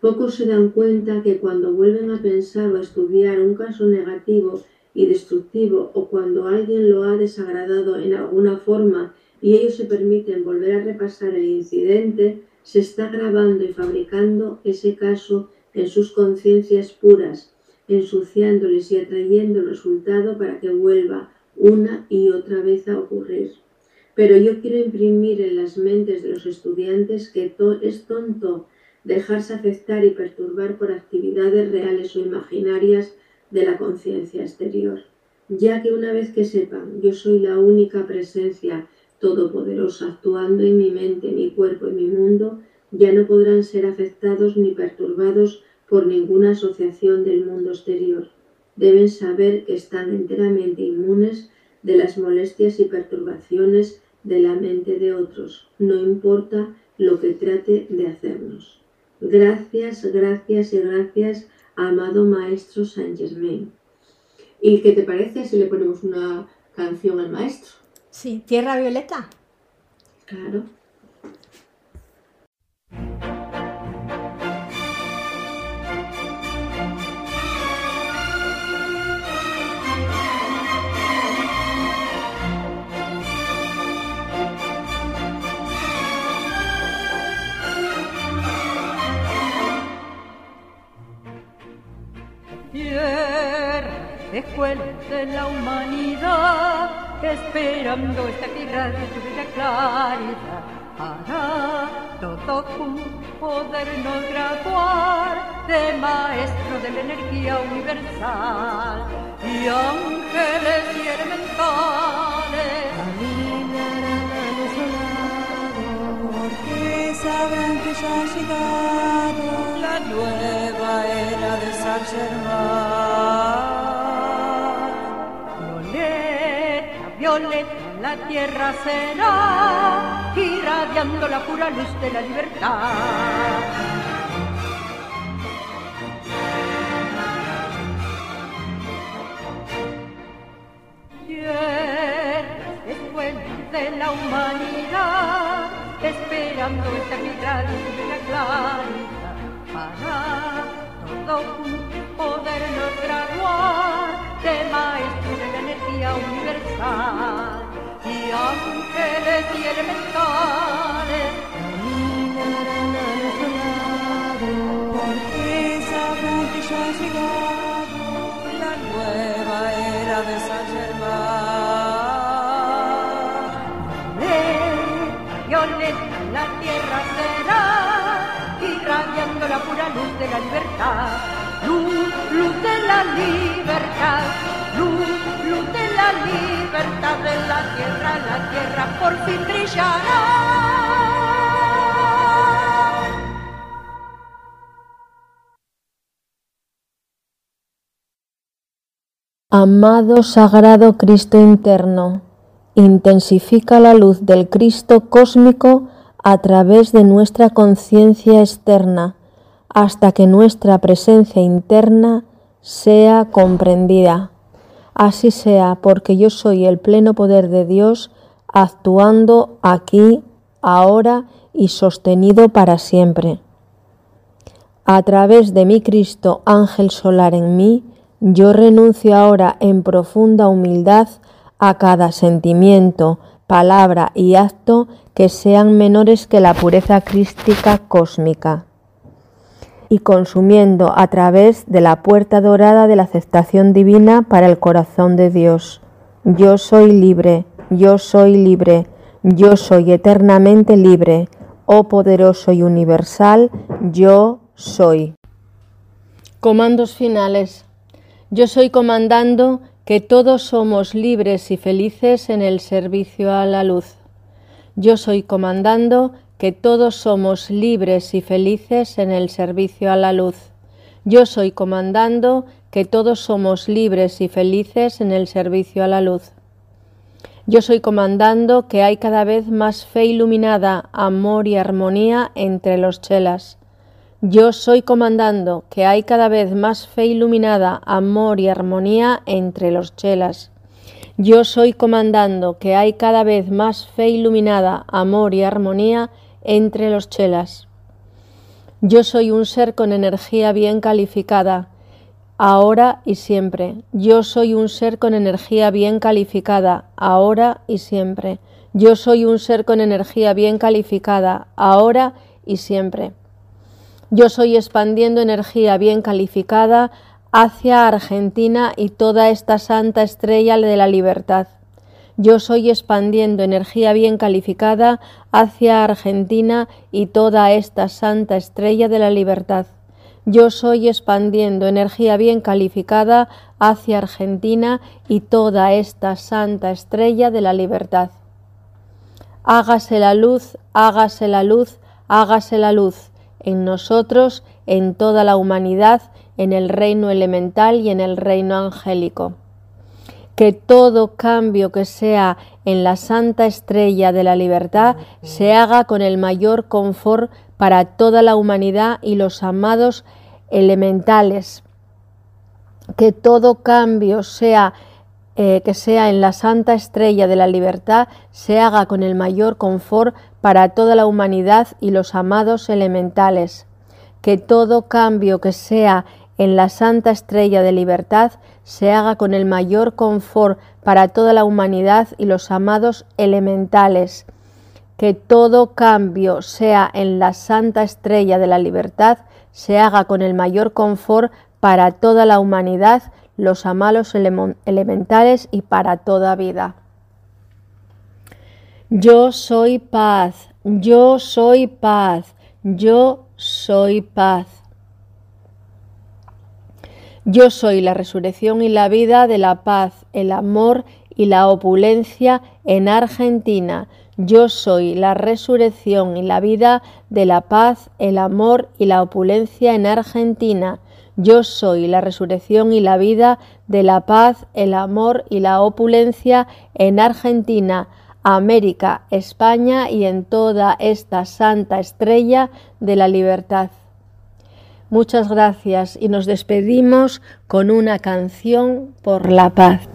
Pocos 0.00 0.34
se 0.36 0.46
dan 0.46 0.70
cuenta 0.70 1.22
que 1.22 1.36
cuando 1.36 1.74
vuelven 1.74 2.10
a 2.10 2.22
pensar 2.22 2.72
o 2.72 2.76
a 2.76 2.80
estudiar 2.80 3.38
un 3.38 3.54
caso 3.54 3.84
negativo 3.86 4.62
y 4.94 5.06
destructivo 5.06 5.90
o 5.92 6.08
cuando 6.08 6.46
alguien 6.46 6.90
lo 6.90 7.02
ha 7.02 7.16
desagradado 7.18 7.98
en 7.98 8.14
alguna 8.14 8.56
forma 8.56 9.14
y 9.42 9.56
ellos 9.56 9.74
se 9.74 9.84
permiten 9.84 10.42
volver 10.42 10.76
a 10.76 10.84
repasar 10.84 11.34
el 11.34 11.44
incidente, 11.44 12.40
se 12.68 12.80
está 12.80 13.08
grabando 13.08 13.64
y 13.64 13.68
fabricando 13.68 14.60
ese 14.62 14.94
caso 14.94 15.48
en 15.72 15.88
sus 15.88 16.12
conciencias 16.12 16.92
puras 16.92 17.50
ensuciándoles 17.88 18.92
y 18.92 18.98
atrayendo 18.98 19.60
el 19.60 19.70
resultado 19.70 20.36
para 20.36 20.60
que 20.60 20.68
vuelva 20.68 21.32
una 21.56 22.04
y 22.10 22.28
otra 22.28 22.60
vez 22.60 22.86
a 22.86 22.98
ocurrir. 22.98 23.52
Pero 24.14 24.36
yo 24.36 24.60
quiero 24.60 24.76
imprimir 24.76 25.40
en 25.40 25.56
las 25.56 25.78
mentes 25.78 26.22
de 26.22 26.28
los 26.28 26.44
estudiantes 26.44 27.30
que 27.30 27.54
es 27.80 28.04
tonto 28.04 28.66
dejarse 29.02 29.54
afectar 29.54 30.04
y 30.04 30.10
perturbar 30.10 30.76
por 30.76 30.92
actividades 30.92 31.72
reales 31.72 32.14
o 32.16 32.20
imaginarias 32.20 33.14
de 33.50 33.64
la 33.64 33.78
conciencia 33.78 34.42
exterior, 34.42 35.04
ya 35.48 35.80
que 35.80 35.94
una 35.94 36.12
vez 36.12 36.34
que 36.34 36.44
sepan 36.44 37.00
yo 37.00 37.14
soy 37.14 37.38
la 37.38 37.58
única 37.58 38.06
presencia 38.06 38.86
todopoderosa 39.20 40.08
actuando 40.08 40.62
en 40.62 40.78
mi 40.78 40.90
mente, 40.90 41.30
mi 41.30 41.50
cuerpo 41.50 41.88
y 41.88 41.92
mi 41.92 42.06
mundo, 42.06 42.60
ya 42.90 43.12
no 43.12 43.26
podrán 43.26 43.64
ser 43.64 43.86
afectados 43.86 44.56
ni 44.56 44.72
perturbados 44.72 45.62
por 45.88 46.06
ninguna 46.06 46.52
asociación 46.52 47.24
del 47.24 47.44
mundo 47.44 47.70
exterior. 47.70 48.28
Deben 48.76 49.08
saber 49.08 49.64
que 49.64 49.74
están 49.74 50.10
enteramente 50.10 50.82
inmunes 50.82 51.50
de 51.82 51.96
las 51.96 52.18
molestias 52.18 52.80
y 52.80 52.84
perturbaciones 52.84 54.02
de 54.24 54.40
la 54.40 54.54
mente 54.54 54.98
de 54.98 55.14
otros, 55.14 55.68
no 55.78 55.96
importa 55.96 56.74
lo 56.98 57.20
que 57.20 57.32
trate 57.32 57.86
de 57.88 58.06
hacernos. 58.08 58.80
Gracias, 59.20 60.04
gracias 60.12 60.72
y 60.72 60.78
gracias, 60.78 61.48
amado 61.76 62.24
Maestro 62.24 62.84
Saint 62.84 63.16
Germain. 63.18 63.72
¿Y 64.60 64.80
qué 64.80 64.92
te 64.92 65.02
parece 65.02 65.44
si 65.44 65.58
le 65.58 65.66
ponemos 65.66 66.02
una 66.02 66.48
canción 66.74 67.20
al 67.20 67.30
maestro? 67.30 67.70
Sí, 68.10 68.42
Tierra 68.46 68.76
Violeta. 68.76 69.28
Claro. 70.26 70.78
escuela 94.38 94.84
de 95.08 95.26
la 95.26 95.46
humanidad, 95.46 96.97
esperando 97.22 98.28
esta 98.28 98.46
tierra 98.46 98.88
de 98.90 99.06
tu 99.08 99.20
bella 99.24 99.44
claridad, 99.54 100.62
para 100.96 102.18
todo 102.46 102.64
podernos 103.40 104.22
graduar 104.30 105.66
de 105.66 105.96
maestro 105.98 106.80
de 106.82 106.90
la 106.90 107.00
energía 107.00 107.58
universal 107.70 109.04
y 109.42 109.68
ángeles 109.68 110.84
y 110.96 111.08
elementales. 111.16 112.58
porque 116.32 117.14
sabrán 117.22 117.78
que 117.82 117.92
ya 118.00 118.12
ha 118.14 118.24
llegado 118.34 119.46
la 119.80 120.00
nueva 120.00 121.06
era 121.06 121.56
de 121.56 121.72
San 121.72 122.00
Germán. 122.06 122.97
La 127.38 128.16
tierra 128.26 128.72
será, 128.82 130.32
irradiando 130.34 131.28
la 131.28 131.40
pura 131.40 131.70
luz 131.70 132.00
de 132.00 132.10
la 132.12 132.20
libertad. 132.20 132.90
Tierra 141.26 142.38
después 142.86 143.34
de 143.72 143.90
la 143.98 144.10
humanidad, 144.10 145.70
esperando 146.02 146.84
esta 146.90 147.16
mirada 147.18 147.70
de 147.98 148.04
la 148.10 148.18
claridad 148.26 149.36
para 149.72 150.87
todo 151.26 151.54
podernos 152.16 152.92
graduar 153.02 154.08
de 154.42 154.54
maestro 154.70 155.32
de 155.40 155.46
la 155.52 155.58
energía 155.58 156.08
universal. 156.14 157.62
Y 158.04 158.30
ángeles 158.30 159.44
y 159.54 159.66
elementales 159.66 161.48
porque 164.92 165.80
sabrán 165.90 166.46
que 166.52 166.60
ya 166.68 166.80
ha 166.84 166.92
llegado 166.92 167.57
pura 179.64 179.88
luz 179.88 180.18
de 180.18 180.28
la 180.28 180.38
libertad. 180.40 181.08
Luz, 181.66 181.94
luz 182.32 182.54
de 182.62 182.76
la 182.86 183.04
libertad. 183.20 184.22
Luz, 184.78 185.08
luz 185.48 185.66
de 185.72 185.86
la 185.98 186.08
libertad 186.26 187.16
de 187.18 187.36
la 187.48 187.60
tierra, 187.74 188.12
la 188.28 188.50
tierra 188.50 188.84
por 189.00 189.14
fin 189.24 189.40
brillará. 189.44 190.18
Amado 199.50 200.22
Sagrado 200.22 200.98
Cristo 200.98 201.40
interno, 201.40 202.20
intensifica 202.74 203.80
la 203.80 203.94
luz 203.94 204.26
del 204.26 204.50
Cristo 204.50 205.08
cósmico 205.08 205.88
a 206.22 206.38
través 206.38 206.92
de 206.92 207.02
nuestra 207.02 207.48
conciencia 207.50 208.40
externa 208.40 209.17
hasta 209.68 210.12
que 210.12 210.26
nuestra 210.26 210.78
presencia 210.78 211.42
interna 211.42 212.24
sea 212.60 213.26
comprendida. 213.26 214.30
Así 214.94 215.30
sea 215.30 215.78
porque 215.80 216.16
yo 216.16 216.30
soy 216.30 216.66
el 216.66 216.78
pleno 216.78 217.14
poder 217.14 217.48
de 217.48 217.64
Dios 217.64 218.10
actuando 218.52 219.58
aquí, 219.62 220.24
ahora 220.60 221.26
y 221.52 221.68
sostenido 221.68 222.48
para 222.48 222.78
siempre. 222.78 223.40
A 224.84 225.02
través 225.02 225.52
de 225.54 225.66
mi 225.66 225.82
Cristo 225.82 226.42
ángel 226.46 226.90
solar 226.90 227.34
en 227.34 227.56
mí, 227.56 227.84
yo 228.20 228.52
renuncio 228.52 229.14
ahora 229.14 229.56
en 229.60 229.82
profunda 229.82 230.48
humildad 230.48 231.08
a 231.58 231.74
cada 231.74 232.10
sentimiento, 232.10 233.18
palabra 233.46 234.10
y 234.14 234.34
acto 234.34 234.88
que 235.14 235.28
sean 235.28 235.76
menores 235.76 236.26
que 236.26 236.40
la 236.40 236.54
pureza 236.54 237.00
crística 237.02 237.78
cósmica 237.86 238.67
y 239.88 240.00
consumiendo 240.00 240.92
a 240.96 241.06
través 241.08 241.64
de 241.66 241.80
la 241.80 242.02
puerta 242.02 242.40
dorada 242.40 242.86
de 242.86 242.96
la 242.96 243.04
aceptación 243.04 243.72
divina 243.72 244.22
para 244.22 244.46
el 244.46 244.58
corazón 244.58 245.16
de 245.16 245.30
Dios. 245.30 245.80
Yo 246.24 246.58
soy 246.58 246.92
libre, 246.92 247.44
yo 247.70 247.98
soy 247.98 248.36
libre, 248.36 248.86
yo 249.22 249.56
soy 249.56 249.92
eternamente 249.92 250.76
libre, 250.76 251.28
oh 251.66 251.84
poderoso 251.84 252.52
y 252.52 252.62
universal, 252.62 253.50
yo 253.92 254.40
soy. 254.54 255.14
Comandos 256.40 256.94
finales. 256.94 257.64
Yo 258.30 258.46
soy 258.46 258.70
comandando 258.70 259.60
que 259.84 260.00
todos 260.00 260.42
somos 260.42 260.94
libres 260.94 261.50
y 261.50 261.56
felices 261.56 262.28
en 262.28 262.42
el 262.42 262.60
servicio 262.60 263.32
a 263.32 263.46
la 263.46 263.64
luz. 263.64 263.96
Yo 264.76 264.98
soy 264.98 265.22
comandando 265.22 266.12
que 266.38 266.52
todos 266.52 266.94
somos 266.94 267.50
libres 267.50 268.14
y 268.14 268.20
felices 268.20 268.98
en 268.98 269.10
el 269.10 269.28
servicio 269.28 269.90
a 269.90 269.96
la 269.96 270.12
luz. 270.12 270.36
Yo 271.04 271.26
soy 271.26 271.50
comandando 271.50 272.46
que 272.70 272.84
todos 272.84 273.20
somos 273.20 273.68
libres 273.68 274.20
y 274.20 274.28
felices 274.28 275.00
en 275.00 275.10
el 275.10 275.26
servicio 275.26 275.82
a 275.82 275.88
la 275.88 276.00
luz. 276.00 276.30
Yo 277.46 277.60
soy 277.60 277.80
comandando 277.80 278.68
que 278.68 278.82
hay 278.82 278.98
cada 278.98 279.24
vez 279.24 279.48
más 279.48 279.84
fe 279.84 280.04
iluminada, 280.04 280.90
amor 280.92 281.48
y 281.48 281.56
armonía 281.56 282.30
entre 282.34 282.78
los 282.78 283.00
chelas. 283.00 283.58
Yo 284.20 284.52
soy 284.52 284.82
comandando 284.82 285.64
que 285.70 285.86
hay 285.86 286.02
cada 286.02 286.28
vez 286.28 286.52
más 286.52 286.86
fe 286.86 287.06
iluminada, 287.06 287.80
amor 287.84 288.38
y 288.38 288.48
armonía 288.48 289.22
entre 289.26 289.70
los 289.70 289.96
chelas. 289.96 290.50
Yo 291.16 291.42
soy 291.44 291.72
comandando 291.72 292.58
que 292.58 292.76
hay 292.76 292.92
cada 292.92 293.24
vez 293.24 293.50
más 293.50 293.88
fe 293.88 294.08
iluminada, 294.08 294.84
amor 294.86 295.34
y 295.34 295.42
armonía 295.42 296.10
entre 296.48 296.88
los 296.88 297.10
chelas. 297.10 297.68
Yo 298.80 299.04
soy 299.04 299.30
un 299.30 299.44
ser 299.44 299.74
con 299.74 299.92
energía 299.92 300.52
bien 300.52 300.80
calificada, 300.80 301.68
ahora 302.38 303.02
y 303.04 303.16
siempre. 303.16 303.74
Yo 303.92 304.22
soy 304.22 304.54
un 304.54 304.70
ser 304.70 304.98
con 304.98 305.12
energía 305.12 305.70
bien 305.70 305.98
calificada, 305.98 306.86
ahora 306.96 307.60
y 307.66 307.76
siempre. 307.76 308.38
Yo 308.72 308.96
soy 308.96 309.26
un 309.26 309.38
ser 309.38 309.66
con 309.66 309.82
energía 309.82 310.32
bien 310.32 310.56
calificada, 310.56 311.48
ahora 311.54 312.14
y 312.46 312.56
siempre. 312.56 313.12
Yo 314.08 314.30
soy 314.30 314.56
expandiendo 314.56 315.20
energía 315.20 315.76
bien 315.76 316.00
calificada 316.00 316.92
hacia 317.30 317.86
Argentina 317.86 318.72
y 318.74 318.88
toda 318.88 319.28
esta 319.28 319.58
santa 319.58 320.02
estrella 320.02 320.56
de 320.56 320.76
la 320.78 320.86
libertad. 320.86 321.48
Yo 322.20 322.40
soy 322.40 322.68
expandiendo 322.68 323.44
energía 323.44 323.92
bien 323.92 324.18
calificada 324.18 324.98
hacia 325.30 325.84
Argentina 325.84 326.66
y 326.90 327.06
toda 327.06 327.52
esta 327.52 327.88
santa 327.88 328.36
estrella 328.36 328.88
de 328.88 328.98
la 328.98 329.10
libertad. 329.10 329.66
Yo 330.24 330.50
soy 330.50 330.88
expandiendo 330.88 331.68
energía 331.68 332.16
bien 332.16 332.40
calificada 332.40 333.28
hacia 333.60 333.98
Argentina 333.98 334.80
y 335.06 335.20
toda 335.20 335.72
esta 335.74 336.16
santa 336.16 336.72
estrella 336.72 337.30
de 337.30 337.40
la 337.40 337.52
libertad. 337.52 338.10
Hágase 339.44 340.00
la 340.00 340.14
luz, 340.14 340.58
hágase 340.72 341.28
la 341.28 341.44
luz, 341.44 341.78
hágase 342.08 342.58
la 342.58 342.72
luz 342.72 343.12
en 343.38 343.64
nosotros, 343.64 344.42
en 344.66 344.96
toda 344.96 345.22
la 345.22 345.36
humanidad, 345.36 346.02
en 346.36 346.52
el 346.52 346.68
reino 346.68 347.10
elemental 347.10 347.76
y 347.76 347.90
en 347.90 348.00
el 348.00 348.16
reino 348.16 348.56
angélico. 348.56 349.34
Que 350.38 350.52
todo 350.52 351.16
cambio 351.16 351.72
que 351.72 351.84
sea 351.84 352.38
en 352.64 352.84
la 352.84 352.94
santa 352.94 353.46
estrella 353.46 354.12
de 354.12 354.22
la 354.22 354.36
libertad 354.36 354.94
se 355.20 355.52
haga 355.52 355.82
con 355.82 356.00
el 356.00 356.16
mayor 356.16 356.68
confort 356.68 357.32
para 357.56 357.96
toda 357.96 358.22
la 358.22 358.36
humanidad 358.36 359.00
y 359.02 359.16
los 359.16 359.42
amados 359.42 360.04
elementales. 360.48 361.64
Que 362.96 363.10
todo 363.10 363.64
cambio 363.64 364.22
sea 364.22 364.74
eh, 365.34 365.60
que 365.64 365.74
sea 365.74 366.08
en 366.08 366.20
la 366.20 366.32
santa 366.32 366.74
estrella 366.74 367.26
de 367.26 367.34
la 367.34 367.48
libertad 367.48 368.06
se 368.30 368.60
haga 368.60 368.86
con 368.86 369.02
el 369.02 369.16
mayor 369.16 369.56
confort 369.56 370.14
para 370.40 370.68
toda 370.68 370.94
la 370.94 371.06
humanidad 371.06 371.66
y 371.80 371.90
los 371.90 372.14
amados 372.14 372.68
elementales. 372.68 373.66
Que 374.20 374.38
todo 374.38 374.82
cambio 374.82 375.40
que 375.40 375.52
sea 375.52 376.04
en 376.38 376.54
la 376.54 376.68
santa 376.68 377.10
estrella 377.10 377.62
de 377.62 377.72
libertad 377.72 378.34
se 378.68 378.92
haga 378.92 379.16
con 379.16 379.32
el 379.32 379.46
mayor 379.46 379.94
confort 379.94 380.58
para 380.84 381.08
toda 381.08 381.32
la 381.32 381.44
humanidad 381.44 382.08
y 382.18 382.26
los 382.26 382.50
amados 382.50 383.06
elementales. 383.16 384.26
Que 384.98 385.14
todo 385.14 385.68
cambio 385.68 386.42
sea 386.42 386.90
en 386.92 387.18
la 387.18 387.32
santa 387.32 387.82
estrella 387.82 388.38
de 388.38 388.46
la 388.46 388.58
libertad 388.58 389.20
se 389.52 389.78
haga 389.78 390.04
con 390.04 390.20
el 390.20 390.34
mayor 390.34 390.74
confort 390.74 391.32
para 391.60 391.92
toda 391.92 392.26
la 392.26 392.40
humanidad, 392.40 393.04
los 393.38 393.64
amados 393.64 394.14
elementales 394.14 395.48
y 395.50 395.62
para 395.62 395.96
toda 395.96 396.36
vida. 396.36 396.74
Yo 398.90 399.32
soy 399.32 399.78
paz, 399.78 400.50
yo 400.62 401.18
soy 401.18 401.68
paz, 401.68 402.34
yo 402.62 403.24
soy 403.36 404.02
paz. 404.02 404.57
Yo 407.30 407.50
soy 407.50 407.82
la 407.82 407.92
resurrección 407.92 408.62
y 408.62 408.70
la 408.70 408.88
vida 408.88 409.26
de 409.26 409.36
la 409.36 409.56
paz, 409.62 410.06
el 410.14 410.32
amor 410.32 410.86
y 411.14 411.26
la 411.26 411.48
opulencia 411.48 412.40
en 412.64 412.88
Argentina. 412.88 413.86
Yo 414.16 414.48
soy 414.48 414.94
la 414.94 415.12
resurrección 415.12 416.16
y 416.16 416.22
la 416.22 416.40
vida 416.40 416.82
de 417.10 417.26
la 417.26 417.42
paz, 417.42 417.90
el 417.98 418.16
amor 418.16 418.70
y 418.78 418.86
la 418.86 419.02
opulencia 419.02 419.74
en 419.74 419.84
Argentina. 419.84 420.80
Yo 421.16 421.44
soy 421.44 421.86
la 421.86 422.00
resurrección 422.00 422.72
y 422.72 422.80
la 422.80 422.96
vida 422.96 423.38
de 423.66 423.82
la 423.82 424.06
paz, 424.06 424.46
el 424.54 424.72
amor 424.72 425.26
y 425.28 425.40
la 425.40 425.60
opulencia 425.60 426.48
en 426.72 426.98
Argentina. 426.98 427.88
América, 428.22 429.02
España 429.10 429.90
y 429.90 430.06
en 430.06 430.24
toda 430.24 430.76
esta 430.78 431.26
santa 431.26 431.78
estrella 431.78 432.48
de 432.80 432.96
la 432.96 433.06
libertad. 433.06 433.68
Muchas 434.90 435.28
gracias 435.28 435.98
y 436.00 436.08
nos 436.08 436.24
despedimos 436.24 437.20
con 437.46 437.70
una 437.70 437.98
canción 437.98 438.94
por 439.02 439.30
la 439.30 439.50
paz. 439.50 439.86